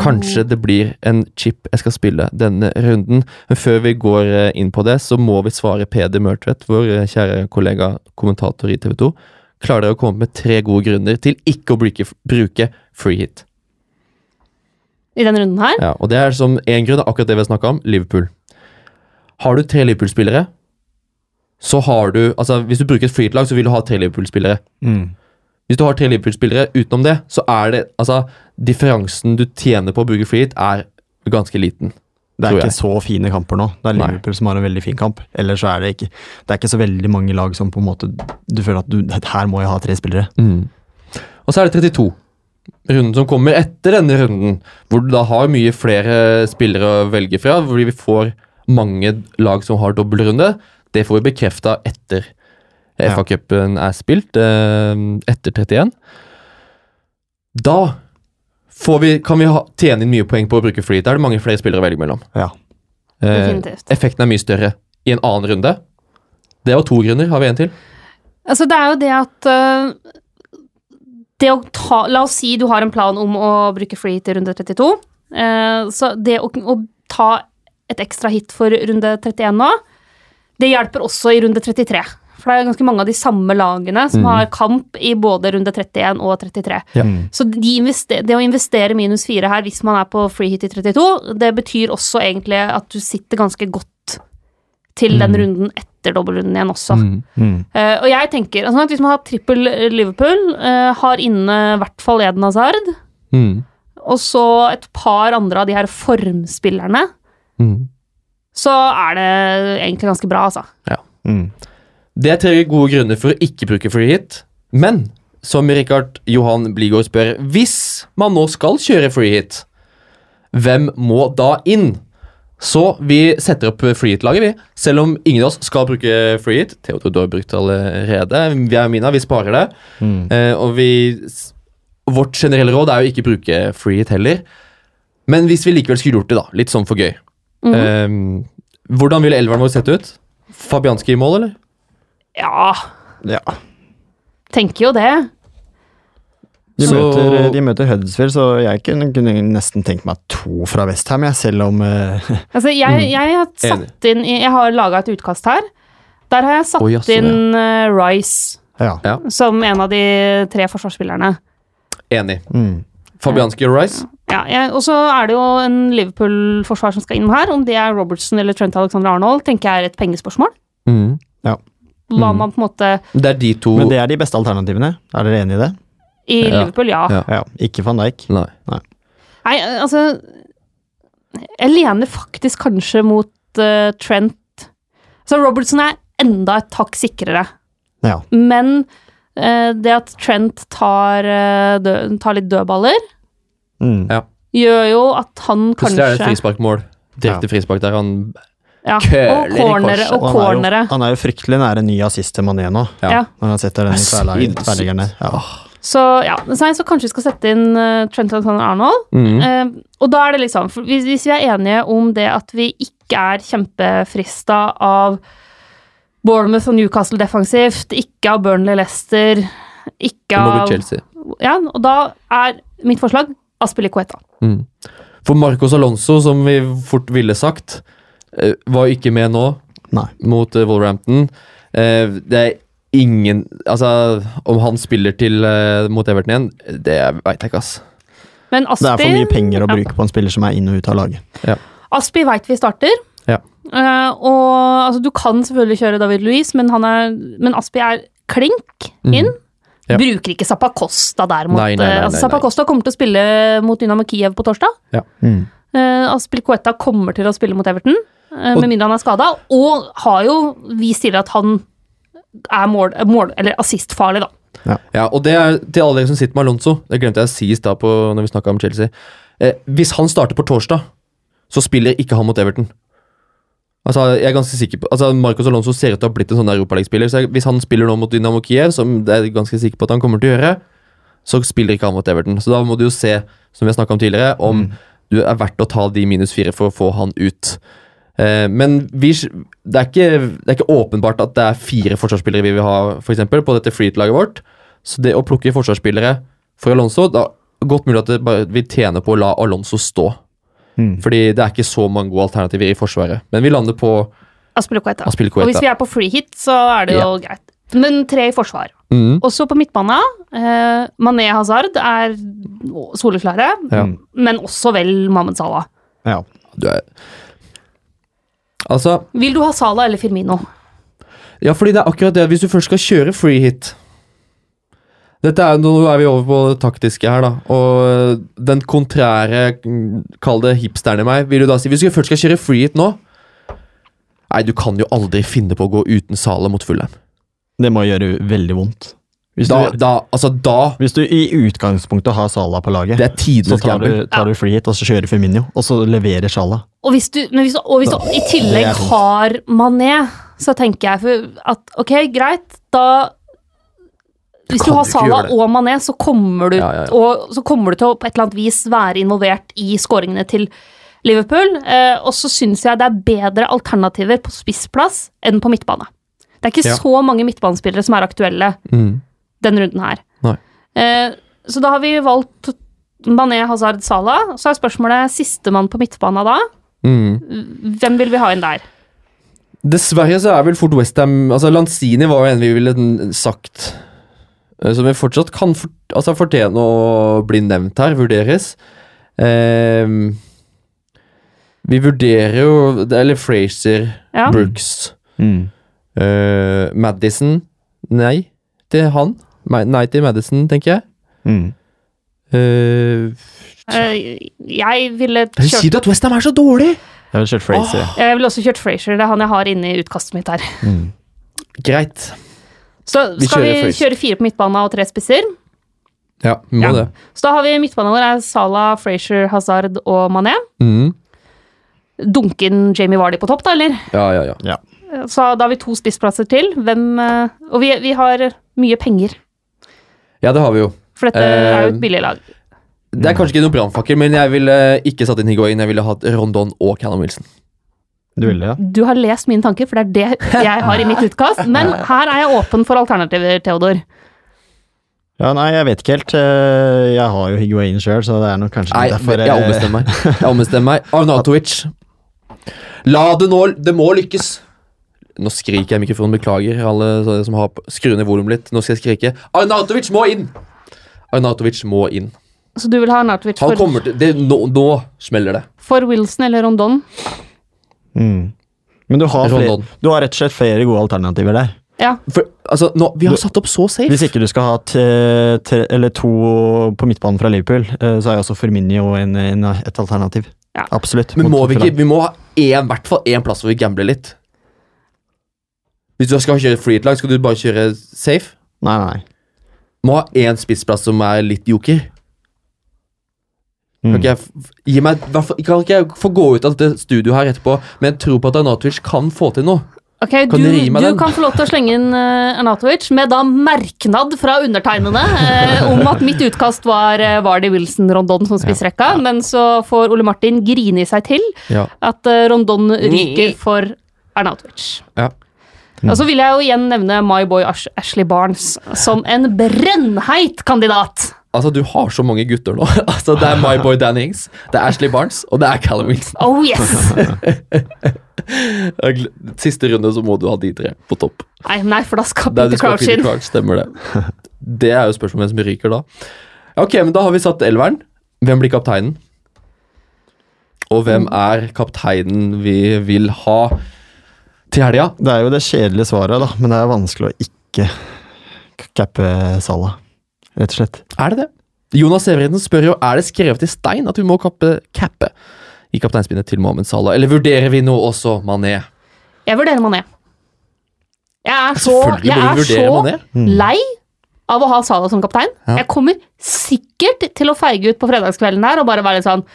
[0.00, 3.22] Kanskje det blir en chip jeg skal spille denne runden.
[3.50, 6.88] Men før vi går eh, inn på det, så må vi svare Peder Mørtvedt, vår
[6.94, 9.10] eh, kjære kollega kommentator i TV 2.
[9.62, 13.44] Klarer dere å komme med tre gode grunner til ikke å bruke, bruke free hit?
[15.16, 15.76] I denne runden her?
[15.80, 18.28] Ja, og det er som én grunn, akkurat det vi har snakka om, Liverpool.
[19.44, 20.46] Har du tre Liverpool-spillere,
[21.60, 23.98] så har du Altså, hvis du bruker et free hit-lag, så vil du ha tre
[23.98, 24.58] Liverpool-spillere.
[24.84, 25.14] Mm.
[25.66, 28.24] Hvis du har tre Liverpool-spillere utenom det, så er det Altså,
[28.60, 30.84] differansen du tjener på å bruke free er
[31.32, 31.92] ganske liten.
[32.36, 33.70] Det er ikke så fine kamper nå.
[33.80, 34.10] Det er Nei.
[34.12, 35.22] Liverpool som har en veldig fin kamp.
[35.34, 37.86] Ellers så er det ikke Det er ikke så veldig mange lag som på en
[37.86, 40.28] måte Du føler at du Her må jeg ha tre spillere.
[40.36, 42.12] Og så er det 32.
[42.88, 44.58] Runden som kommer etter denne runden,
[44.88, 48.32] hvor du da har mye flere spillere å velge fra, fordi vi får
[48.70, 49.12] mange
[49.42, 50.52] lag som har dobbeltrunde.
[50.94, 52.32] Det får vi bekrefta etter
[52.96, 53.10] Ja.
[53.12, 54.94] FA-cupen er spilt, eh,
[55.28, 55.90] etter 31.
[57.52, 57.96] Da
[58.72, 61.02] får vi, kan vi ha, tjene inn mye poeng på å bruke free.
[61.02, 62.22] Da er det mange flere spillere å velge mellom.
[62.34, 62.50] Ja.
[63.20, 63.60] Eh,
[63.92, 64.74] effekten er mye større
[65.06, 65.74] i en annen runde.
[66.64, 67.28] Det var to grunner.
[67.28, 67.70] Har vi en til?
[68.48, 69.92] Altså, det er jo det at øh,
[71.40, 74.38] Det å ta La oss si du har en plan om å bruke free til
[74.38, 74.92] runde 32.
[75.36, 76.78] eh, så det å, å
[77.12, 77.30] ta
[77.90, 79.68] et ekstra hit for runde 31 nå,
[80.60, 82.02] det hjelper også i runde 33.
[82.36, 84.28] For det er ganske mange av de samme lagene som mm.
[84.28, 86.80] har kamp i både runde 31 og 33.
[86.98, 87.04] Ja.
[87.34, 87.74] Så de
[88.06, 91.52] det å investere minus fire her hvis man er på free hit i 32, det
[91.56, 94.18] betyr også egentlig at du sitter ganske godt
[94.96, 95.40] til den Mm.
[95.40, 96.96] runden etter dobbeltrunden igjen også.
[97.00, 97.22] Mm.
[97.36, 97.56] Mm.
[97.74, 99.58] Uh, og jeg tenker altså, at Hvis man har trippel
[99.90, 102.94] Liverpool, uh, har inne i hvert fall Eden Hazard,
[103.32, 103.64] Mm.
[104.06, 107.08] og så et par andre av de her formspillerne,
[107.58, 107.88] Mm.
[108.54, 110.62] så er det egentlig ganske bra, altså.
[111.26, 111.50] Mm.
[112.16, 114.44] Det er tre gode grunner for å ikke bruke free hit.
[114.72, 115.10] Men
[115.42, 119.64] som Rikard Johan Bligård spør, hvis man nå skal kjøre free hit,
[120.56, 121.98] hvem må da inn?
[122.62, 124.66] Så vi setter opp free hit-laget, vi.
[124.78, 126.76] Selv om ingen av oss skal bruke free hit.
[126.86, 128.40] Theodor, du har brukt det allerede.
[128.70, 129.64] Vi er Mina, vi sparer det.
[130.00, 130.22] Mm.
[130.32, 130.90] Eh, og vi
[132.06, 134.44] Vårt generelle råd er jo ikke bruke free hit heller.
[135.26, 137.10] Men hvis vi likevel skulle gjort det, da, litt sånn for gøy
[137.66, 137.74] mm.
[137.74, 138.12] eh,
[138.94, 140.12] Hvordan ville elveren vår sett ut?
[140.54, 141.56] Fabianski i mål, eller?
[142.38, 142.76] Ja,
[143.26, 143.40] Ja.
[144.54, 145.10] tenker jo det.
[146.78, 150.84] De, Så- møter, de møter Huddersfield, så jeg kunne, kunne nesten tenkt meg to fra
[150.86, 152.20] Westham, jeg, selv om uh,
[152.54, 153.06] Altså, jeg, Mm.
[153.14, 155.60] jeg har satt inn Jeg har laga et utkast her.
[156.30, 158.98] Der har jeg satt oh, jaså, inn uh, Rice Ja.
[159.04, 159.16] Ja.
[159.32, 161.38] som en av de tre forsvarsspillerne.
[162.12, 162.42] Enig.
[162.52, 162.84] Mm.
[163.24, 164.04] Fabianski og Rice?
[164.28, 167.48] Ja, jeg- Og så er det jo en Liverpool-forsvar som skal inn her.
[167.54, 170.52] Om det er Robertson eller Trent Alexander Arnold, tenker jeg er et pengespørsmål.
[170.86, 171.18] Mm.
[171.46, 171.56] Hva
[172.30, 172.36] Mm.
[172.38, 174.92] man på en måte Det er de to Men det er de beste alternativene.
[175.12, 175.72] Er dere enig i det?
[176.28, 176.58] I Ja.
[176.60, 177.06] Liverpool, ja.
[177.10, 177.22] Ja.
[177.28, 177.42] Ja.
[177.62, 178.28] Ikke van Dijk.
[178.34, 178.46] Nei.
[179.46, 180.00] Nei, altså
[181.60, 184.68] Jeg lener faktisk kanskje mot uh, Trent.
[185.28, 187.42] Så Robertson er enda et hakk sikrere.
[188.06, 188.20] Ja.
[188.32, 188.84] Men
[189.36, 193.12] uh, det at Trent tar, uh, dø, tar litt dødballer,
[193.76, 194.06] Mm.
[194.08, 194.22] Ja.
[194.56, 196.78] gjør jo at han Plutselig er det et frisparkmål.
[197.20, 197.50] Direkte Ja.
[197.52, 198.32] frispark der han
[198.86, 198.96] Ja.
[199.04, 199.96] Køler Og i cornere.
[199.98, 200.12] korset.
[200.16, 202.86] Og Og han, er jo, han er jo fryktelig nære ny assist til Mané nå,
[203.02, 203.10] Ja.
[203.10, 203.22] Ja.
[203.42, 205.12] når han setter den i tverrleggeren der.
[205.20, 205.42] Ja.
[205.80, 209.08] Så ja, så, så kanskje vi skal sette inn uh, Trent Alexander-Arnold.
[209.14, 209.40] Mm.
[209.40, 212.54] Uh, og da er det liksom for hvis, hvis vi er enige om det at
[212.56, 215.20] vi ikke er kjempefrista av
[216.26, 219.44] Bournemouth og Newcastle defensivt, ikke av Burnley Leicester,
[220.02, 221.02] ikke av Chelsea.
[221.42, 221.96] Ja, og da
[222.34, 223.30] er mitt forslag
[223.62, 224.18] Aspilicueta.
[224.44, 224.64] Mm.
[225.26, 227.80] For Marcos Alonso, som vi fort ville sagt,
[228.36, 229.46] eh, var ikke med nå
[229.96, 230.08] Nei.
[230.22, 231.28] mot Wolverhampton.
[231.72, 232.52] Eh, Det er
[232.96, 233.88] ingen Altså,
[234.44, 236.48] om han spiller til uh, mot Everton igjen,
[236.86, 237.76] det veit jeg ikke, ass.
[238.54, 239.74] Men Aspi Det er for mye penger å ja.
[239.74, 241.40] bruke på en spiller som er inn og ut av laget.
[241.96, 242.94] Aspi veit vi starter.
[243.26, 243.40] Ja.
[243.72, 244.52] Uh, og
[244.86, 249.32] altså, du kan selvfølgelig kjøre David Louise, men, han er, men Aspi er klink inn.
[249.32, 249.42] Mm.
[249.86, 249.98] Ja.
[250.00, 252.64] Bruker ikke Zappacosta der mot Nei, nei, nei, eh, altså, nei.
[252.66, 253.20] Kommer til å spille
[253.62, 254.72] mot Dynamo Kiev på torsdag.
[255.22, 255.44] Mm.
[255.76, 257.94] Uh, Aspilicueta kommer til å spille mot Everton,
[258.32, 259.28] uh, med mindre han er skada.
[259.54, 260.36] Og har jo
[260.80, 261.60] vist tidligere at han
[262.52, 264.32] er mål, mål, eller assistfarlig, da.
[264.94, 266.80] Ja, og det er til alle dere som sitter med Alonso.
[266.90, 268.90] Det glemte jeg å si i stad når vi snakka om Chelsea.
[269.38, 270.82] Eh, hvis han starter på torsdag,
[271.52, 272.66] så spiller ikke han mot Everton.
[273.86, 276.32] Altså, jeg er ganske sikker på Altså, Marcos Alonso ser ut til å ha blitt
[276.34, 277.10] en sånn Europaliga-spiller.
[277.12, 279.94] Så hvis han spiller nå mot Dynamo Kiev, som jeg er ganske sikker på at
[279.94, 280.56] han kommer til å gjøre,
[281.26, 282.40] så spiller ikke han mot Everton.
[282.42, 283.20] Så da må du jo se,
[283.54, 284.66] som vi har snakka om tidligere, om
[285.14, 287.56] du er verdt å ta de minus fire for å få han ut.
[288.18, 290.10] Eh, men vi, det, er ikke,
[290.40, 293.56] det er ikke åpenbart at det er fire forsvarsspillere vi vil ha for eksempel, på
[293.58, 294.42] dette freet-laget vårt.
[294.86, 296.20] Så det å plukke forsvarsspillere
[296.60, 297.28] for Alonso da,
[297.66, 300.10] Godt mulig at det bare, vi tjener på å la Alonso stå.
[300.76, 300.98] Mm.
[301.02, 303.24] Fordi det er ikke så mange gode alternativer i forsvaret.
[303.32, 303.90] Men vi lander på
[304.56, 305.08] Aspilicueta.
[305.08, 307.42] Og hvis vi er på free hit, så er det jo greit.
[307.74, 308.70] Men tre i forsvar.
[308.92, 309.98] mm, Også på midtbane.
[310.32, 312.14] Eh, Mané Hazard er
[312.94, 313.86] soleklare, Ja.
[314.14, 315.66] Men også vel Mahmed Salah.
[316.04, 316.22] Ja.
[316.56, 316.80] du er,
[318.72, 320.38] Altså Vil du ha Sala eller Firmino?
[321.44, 322.26] Ja, fordi det er akkurat det.
[322.30, 323.74] Hvis du først skal kjøre free hit
[325.24, 327.32] Dette er, Nå er vi over på det taktiske her, da.
[327.52, 329.56] Og den kontrære,
[330.22, 332.66] kall det hipsteren i meg, vil du da si Hvis du først skal kjøre free
[332.66, 332.92] hit nå
[334.26, 336.90] Nei, du kan jo aldri finne på å gå uten Sala mot Fulham.
[337.62, 338.88] Det må gjøre veldig vondt.
[339.36, 343.04] Hvis Da, du, da, altså da hvis du i utgangspunktet har Salah på laget, Det
[343.04, 346.28] er så tar du, tar du free hit, og så kjører Firmino, og så leverer
[346.32, 346.62] Salah.
[346.82, 348.88] Og hvis du, men hvis, og hvis du i tillegg dumt.
[348.88, 350.06] har Mané,
[350.40, 353.10] så tenker jeg for at ok, greit, da
[354.48, 356.92] Hvis du har Sala Salah og Mané, så kommer, du, Ja, ja, ja.
[356.94, 360.24] Og, så kommer du til å på et eller annet vis være involvert i skåringene
[360.30, 360.46] til
[361.04, 361.56] Liverpool.
[361.66, 365.88] Eh, og så syns jeg det er bedre alternativer på spissplass enn på midtbane.
[366.40, 366.76] Det er ikke Ja.
[366.78, 369.02] så mange midtbanespillere som er aktuelle Mm.
[369.44, 370.00] Denne runden her.
[370.24, 370.36] Nei.
[370.76, 371.10] Eh,
[371.48, 372.50] så da har vi valgt
[373.06, 374.32] Mané, Hazard, Salah.
[374.40, 376.38] Så er spørsmålet sistemann på midtbana da.
[376.86, 377.76] Mm.
[377.80, 378.64] Hvem vil vi ha inn der?
[379.66, 382.72] Dessverre så er vel fort Westham altså Lanzini var jo en vi ville
[383.16, 383.72] sagt
[384.62, 388.52] eh, Som vi fortsatt kan for, altså fortjene å bli nevnt her, vurderes.
[389.18, 389.86] Eh,
[391.66, 394.30] vi vurderer jo Eller Fraser, Ja.
[394.30, 395.48] Brooks, Mm.
[395.96, 397.40] eh, Madison
[397.90, 398.28] Nei
[398.70, 399.16] til han.
[399.50, 400.82] Nei in Madison, tenker jeg.
[401.24, 401.54] Mm.
[402.34, 403.12] Uh,
[403.66, 406.76] Eh, jeg ville kjørt du at Westham er så dårlig?!
[406.76, 407.82] Jeg ville kjørt Frazier.
[407.82, 407.98] Oh.
[407.98, 408.98] Jeg ville også kjørt Frazier.
[408.98, 410.42] Det er han jeg har inne i utkastet mitt her.
[410.62, 410.92] Mm.
[411.64, 412.10] Greit.
[412.86, 415.26] Så Vi skal vi kjører kjøre fire på midtbane og tre spisser.
[416.24, 416.72] Ja, vi må Ja.
[416.72, 416.86] det.
[417.14, 420.34] Så da har vi midtbanen vår er Salah, Frazier, Hazard og Mané.
[420.62, 420.94] Mm.
[422.12, 423.78] Dunken Jamie Vardy på topp, da, eller?
[423.92, 424.56] Ja, ja, ja.
[425.06, 426.52] Så da har vi to spissplasser til.
[426.54, 429.16] Hvem eh, Og vi, vi har mye penger,
[430.24, 430.72] Ja, det har vi jo.
[430.96, 432.18] for dette er jo Eh, et billig lag.
[432.96, 434.54] Det er kanskje ikke noen brannfakkel, men jeg ville
[434.88, 435.58] ikke satt inn Higuain.
[435.60, 437.24] Jeg ville hatt Rondon og Callum Wilson.
[438.16, 438.54] Du ville, ja?
[438.56, 441.42] Du har lest mine tanker, for det er det jeg har i mitt utkast.
[441.46, 443.82] Men her er jeg åpen for alternativer, Theodor.
[445.20, 446.14] Ja, nei, jeg vet ikke helt.
[446.14, 449.82] Eh, Jeg har jo Higuain sjøl, så det er nok kanskje Nei, derfor jeg ombestemmer
[449.82, 449.92] meg.
[450.20, 450.90] Jeg ombestemmer meg.
[450.92, 451.54] Arnatovic.
[452.86, 454.40] La det nå Det må lykkes.
[455.18, 458.50] Nå skriker jeg i mikrofonen, beklager alle som har Skru ned volumet litt.
[458.52, 459.14] Nå skal jeg skrike.
[459.32, 460.26] Arnatovic må inn!
[461.14, 462.10] Arnatovic må inn.
[462.56, 464.66] Så du vil ha Arnautovic Han for, kommer til det, nå, nå
[465.02, 465.42] smeller det.
[465.60, 466.78] for Wilson eller Rondon?
[467.98, 468.32] Mm.
[468.88, 471.54] Men du har, flere, du har rett og slett flere gode alternativer der.
[471.82, 471.96] Ja.
[472.12, 473.88] For, altså, nå, vi har Du- satt opp så safe.
[473.92, 474.84] Hvis ikke du skal ha te,
[475.44, 476.08] tre, eller to
[476.78, 480.30] på midtbanen fra Liverpool, eh, så er jo også Firmino en, en, et alternativ.
[480.56, 480.64] Ja.
[480.72, 481.16] Absolutt.
[481.16, 483.84] Men må vi ikke Vi må ha en, hvert fall én plass hvor vi gambler
[483.84, 484.14] litt.
[485.96, 488.34] Hvis du skal kjøre free lag, skal du bare kjøre safe?
[488.64, 488.98] Nei, nei.
[489.86, 491.80] Må ha én spissplass som er litt joker.
[493.86, 493.92] Mm.
[493.94, 494.44] Kan ikke jeg,
[494.74, 495.06] gi meg,
[495.46, 498.32] kan ikke jeg få gå ut av dette studioet her etterpå med en tro på
[498.32, 499.62] at Arnautovic kan få til noe?
[500.04, 503.08] Ok, Kan du, du du kan få lov til å slenge inn uh, Arnautovic med
[503.08, 508.40] da merknad fra undertegnede uh, om at mitt utkast var uh, Vardy Wilson Rondon som
[508.42, 511.64] spissrekka, men så får Ole Martin grine i seg til Ja.
[511.80, 513.70] at uh, Rondon ryker for
[514.18, 514.82] Arnautovic.
[515.00, 515.08] Ja.
[515.84, 520.40] Og så vil jeg jo igjen nevne My Boy Ash Ashley Barnes som en brennheit
[520.48, 521.10] kandidat.
[521.36, 522.64] Altså, du har så mange gutter nå.
[522.92, 525.90] altså, Det er My Boy Dan Ings, det er Ashley Barnes, og det er Callum
[525.92, 526.16] Wilson.
[526.24, 526.72] Oh yes!
[529.44, 531.26] Siste runde så må du ha de tre på topp.
[531.46, 533.04] Nei, nei, for da skal Peter Crouch inn.
[533.04, 533.66] Crouch, stemmer det.
[534.40, 535.82] Det er jo spørsmålet hvem som ryker da.
[536.64, 537.82] Ok, men da har vi satt elveren.
[538.24, 538.96] Hvem blir kapteinen?
[540.72, 543.40] Og hvem er kapteinen vi vil ha
[544.56, 544.90] til helga?
[544.96, 547.66] Det er jo det kjedelige svaret, da, men det er vanskelig å ikke
[548.76, 549.08] cappe
[549.44, 549.76] Salah,
[550.36, 550.80] rett og slett.
[550.96, 551.28] Er det det?
[551.76, 555.10] Jonas Severiden spør jo er det skrevet i stein at vi må kappe cappe
[555.74, 558.54] i kapteinspinnet til Mohammed Salah, eller vurderer vi nå også Mané?
[559.26, 559.82] Jeg vurderer Mané.
[561.26, 561.74] Jeg er så,
[562.06, 563.58] jeg er så lei
[564.30, 565.30] av å ha Salah som kaptein.
[565.46, 565.60] Ja.
[565.60, 569.26] Jeg kommer sikkert til å feige ut på fredagskvelden her og bare være litt sånn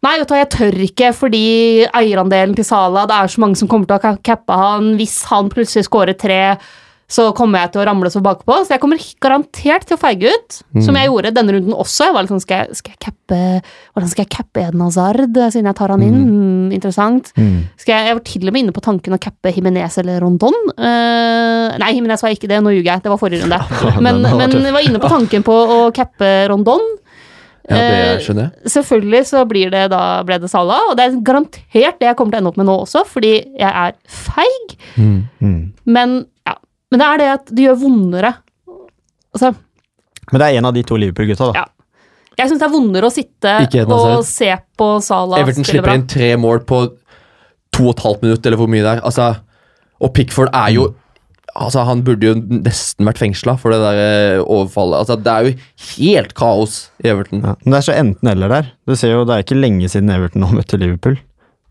[0.00, 1.44] Nei, vet du hva, jeg tør ikke fordi
[1.92, 4.94] eierandelen til Salah Det er så mange som kommer til å cappe han.
[4.96, 6.56] Hvis han plutselig scorer tre,
[7.10, 8.60] så kommer jeg til å ramle så bakpå.
[8.64, 10.82] Så jeg kommer garantert til å feige ut, Mm.
[10.86, 12.06] som jeg gjorde denne runden også.
[12.06, 13.38] Jeg var litt sånn, skal jeg, skal jeg cappe
[13.92, 16.20] Hvordan skal jeg cappe Eden Hazard, siden jeg tar han inn?
[16.22, 16.72] Mm.
[16.72, 17.32] interessant.
[17.76, 20.54] Skal jeg, jeg var til og med inne på tanken å cappe Jimenez eller Rondon.
[20.78, 23.02] Uh, nei, Jimenez var ikke det, nå ljuger jeg.
[23.02, 23.58] Det var forrige runde.
[24.06, 26.80] Men, men jeg var inne på tanken på å cappe Rondon.
[27.70, 28.70] Ja, det Eh, skjønner jeg.
[28.74, 32.34] Selvfølgelig så blir det da ble det Salah, og det er garantert det jeg kommer
[32.34, 34.76] til å ende opp med nå også, fordi jeg er feig.
[34.98, 35.72] Mm.
[35.86, 36.16] Men,
[36.48, 36.56] ja.
[36.90, 38.32] Men det er det at det gjør vondere.
[39.34, 39.52] Altså,
[40.32, 41.62] Men det er en av de to Liverpool-gutta, da.
[41.62, 41.66] Ja.
[42.40, 43.54] jeg syns det er vondere å sitte
[43.86, 46.82] og se på Salah Everton slipper inn tre mål på
[47.70, 49.02] to og et halvt minutt, eller hvor mye det er.
[49.06, 49.30] Altså,
[50.00, 50.88] og Pickford er jo
[51.56, 55.00] Altså, Han burde jo nesten vært fengsla for det der eh, overfallet.
[55.02, 55.54] Altså, Det er jo
[55.96, 57.42] helt kaos i Everton.
[57.42, 57.56] Ja.
[57.64, 58.70] Men det er så enten-eller der.
[58.86, 61.18] Du ser jo, Det er ikke lenge siden Everton nå møtte Liverpool.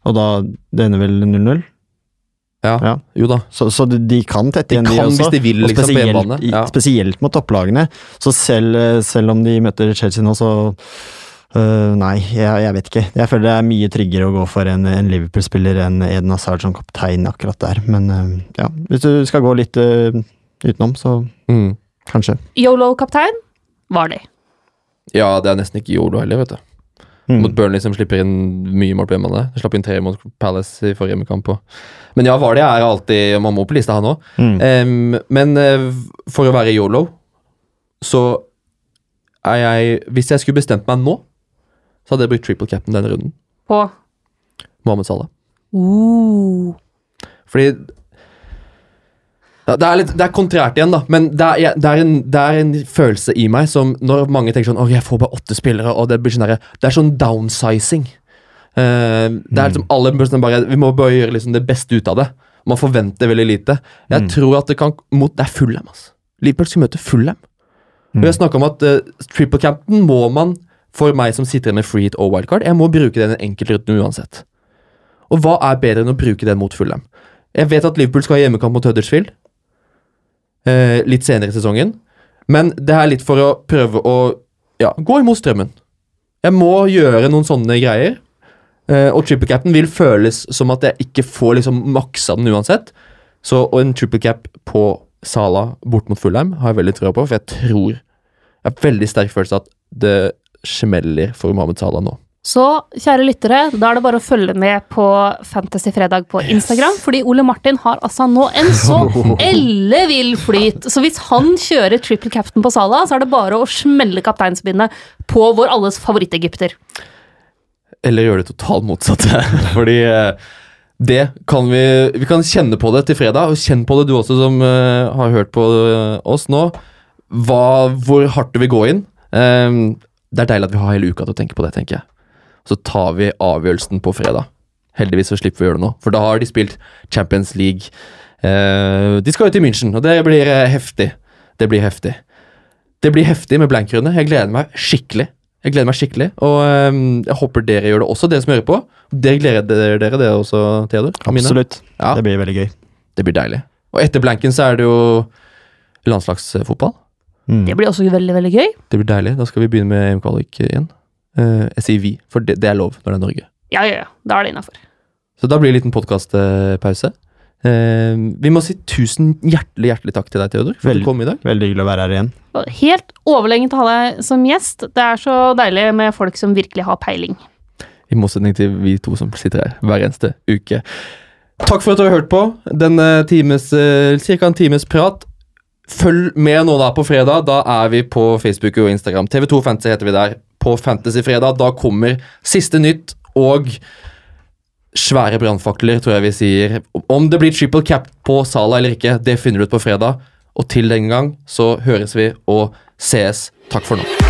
[0.05, 1.63] Og da Det ender vel 0-0?
[2.63, 2.97] Ja, Ja.
[3.15, 3.37] jo da.
[3.55, 5.29] Så, så de, de kan tette De igjen, de kan også.
[5.29, 6.43] hvis de vil, Og liksom, på spesielt.
[6.51, 6.65] Ja.
[6.67, 7.85] spesielt mot topplagene.
[8.19, 10.49] Så selv, eh, selv om de møter Chelsea nå, så
[11.55, 13.03] øh, Nei, jeg, jeg vet ikke.
[13.15, 16.61] Jeg føler det er mye tryggere å gå for en, en Liverpool-spiller enn Eden Hazard
[16.65, 17.81] som kaptein akkurat der.
[17.89, 20.13] Men uh, ja, hvis du skal gå litt uh,
[20.65, 21.71] utenom, så Mm.
[22.11, 22.35] kanskje.
[22.61, 23.33] Yolo-kaptein
[23.89, 24.19] var de.
[25.17, 26.57] Ja, det er nesten ikke Yolo heller, vet du.
[27.29, 27.43] Mm.
[27.43, 28.31] Mot Burnley som slipper inn
[28.73, 29.47] mye mål på hjemmebane.
[29.57, 31.49] Slapp inn tre mot Palace i forrige hjemmekamp.
[31.53, 31.81] Og.
[32.17, 34.23] Men ja, Vardy er alltid Man må på lista, han òg.
[34.41, 35.17] Mm.
[35.29, 35.83] men eh,
[36.29, 37.03] for å være yolo,
[38.01, 38.23] så
[39.45, 41.19] er jeg Hvis jeg skulle bestemt meg nå,
[42.09, 43.33] så hadde jeg brukt triple cap'n denne runden.
[43.69, 43.83] På
[44.87, 45.29] Mohammed Salah.
[45.77, 46.73] uh.
[47.45, 47.69] Fordi
[49.69, 52.41] det er, litt, det er kontrært igjen, da, men det er, det, er en, det
[52.41, 55.53] er en følelse i meg som Når mange tenker sånn Å, jeg får bare åtte
[55.53, 58.07] spillere, og det blir sånn derre Det er sånn downsizing.
[58.73, 62.09] Uh, det er liksom alle sånn bare, Vi må bare gjøre liksom det beste ut
[62.09, 62.25] av det.
[62.65, 63.77] Man forventer veldig lite.
[64.09, 66.15] Jeg tror at det kan mot, Det er Fulham, altså.
[66.41, 67.37] Liverpool skal møte Fullham.
[68.15, 68.23] Mm.
[68.23, 70.55] Vi har snakka om at uh, triple cap'n må man,
[70.95, 74.43] for meg som sitter med free hit og wildcard, jeg må bruke den enkeltruten uansett.
[75.29, 77.03] Og hva er bedre enn å bruke den mot Fulham?
[77.57, 79.31] Jeg vet at Liverpool skal ha hjemmekamp mot Huddersfield
[80.69, 81.93] eh, litt senere i sesongen,
[82.49, 84.15] men det er litt for å prøve å
[84.81, 85.71] ja, gå imot strømmen.
[86.45, 88.17] Jeg må gjøre noen sånne greier,
[88.89, 92.93] eh, og triple capen vil føles som at jeg ikke får liksom maksa den uansett.
[93.45, 94.83] Så en triple cap på
[95.23, 97.97] Sala bort mot Fulheim har jeg veldig trua på, for jeg tror
[98.59, 99.69] Jeg har veldig sterk følelse av at
[100.03, 100.31] det
[100.67, 102.17] smeller for Mohammed Salah nå.
[102.49, 102.63] Så
[102.95, 105.05] kjære lyttere, da er det bare å følge med på
[105.45, 109.01] Fantasy Fredag på Instagram, fordi Ole Martin har altså nå en så
[109.49, 110.87] ellevill flyt.
[110.87, 114.95] Så hvis han kjører triple captain på Salah, så er det bare å smelle kapteinsbindet
[115.29, 116.77] på vår alles favorittegypter.
[118.07, 119.43] Eller gjøre det totalt motsatte.
[119.75, 120.49] Fordi eh,
[120.99, 121.83] det kan vi
[122.15, 125.11] Vi kan kjenne på det til fredag, og kjenn på det du også som eh,
[125.11, 126.69] har hørt på eh, oss nå.
[127.29, 129.07] Hva, hvor hardt du vil gå inn.
[129.35, 129.99] Ehm,
[130.35, 132.05] det er deilig at vi har hele uka til å tenke på det, tenker jeg.
[132.69, 134.49] Så tar vi avgjørelsen på fredag.
[134.99, 136.75] Heldigvis så slipper vi å gjøre det nå, for da har de spilt
[137.13, 137.89] Champions League.
[138.45, 141.11] Eh, de skal jo til München, og det blir eh, heftig.
[141.59, 142.13] Det blir heftig.
[143.03, 144.13] Det blir heftig med blankrunde.
[144.15, 145.29] Jeg gleder meg skikkelig.
[145.65, 148.67] Jeg gleder meg skikkelig, og eh, jeg håper dere gjør det også, dere som hører
[148.69, 148.79] på.
[149.09, 151.17] Dere gleder dere det, det også, Theodor?
[151.25, 151.81] Absolutt.
[151.97, 152.13] Ja.
[152.19, 152.71] Det blir veldig gøy.
[153.17, 153.63] Det blir deilig.
[153.95, 154.97] Og etter blanken så er det jo
[156.07, 156.93] landslagsfotball.
[157.49, 157.63] Mm.
[157.65, 158.73] Det blir også veldig, veldig gøy.
[158.91, 159.35] Det blir deilig.
[159.39, 160.85] Da skal vi begynne med EM-kvalik igjen.
[161.39, 163.47] Uh, jeg sier vi, for det, det er lov når det er Norge.
[163.73, 164.07] Ja, ja, ja.
[164.27, 164.77] Da er det innafor.
[165.39, 167.11] Så da blir det en liten podkastpause.
[167.65, 171.05] Uh, vi må si tusen hjertelig hjertelig takk til deg, Theodor, for at Veldig.
[171.05, 171.39] du kom i dag.
[171.47, 172.33] Veldig hyggelig å være her igjen.
[172.81, 174.85] Helt overlegent å ha deg som gjest.
[174.93, 177.35] Det er så deilig med folk som virkelig har peiling.
[178.09, 180.81] I motsetning til vi to som sitter her hver eneste uke.
[181.59, 182.41] Takk for at du har hørt på
[182.71, 185.25] denne times, eh, cirka en times prat.
[185.89, 187.47] Følg med nå da på fredag.
[187.49, 189.29] Da er vi på Facebook og Instagram.
[189.31, 190.37] TV2 Fantasy heter vi der.
[190.61, 191.57] På Fantasyfredag.
[191.59, 193.71] Da kommer siste nytt og
[194.97, 196.79] svære brannfakler, tror jeg vi sier.
[197.09, 200.19] Om det blir triple cap på Sala eller ikke, det finner du ut på fredag.
[200.59, 203.49] Og til den gang så høres vi og sees.
[203.71, 204.28] Takk for nå.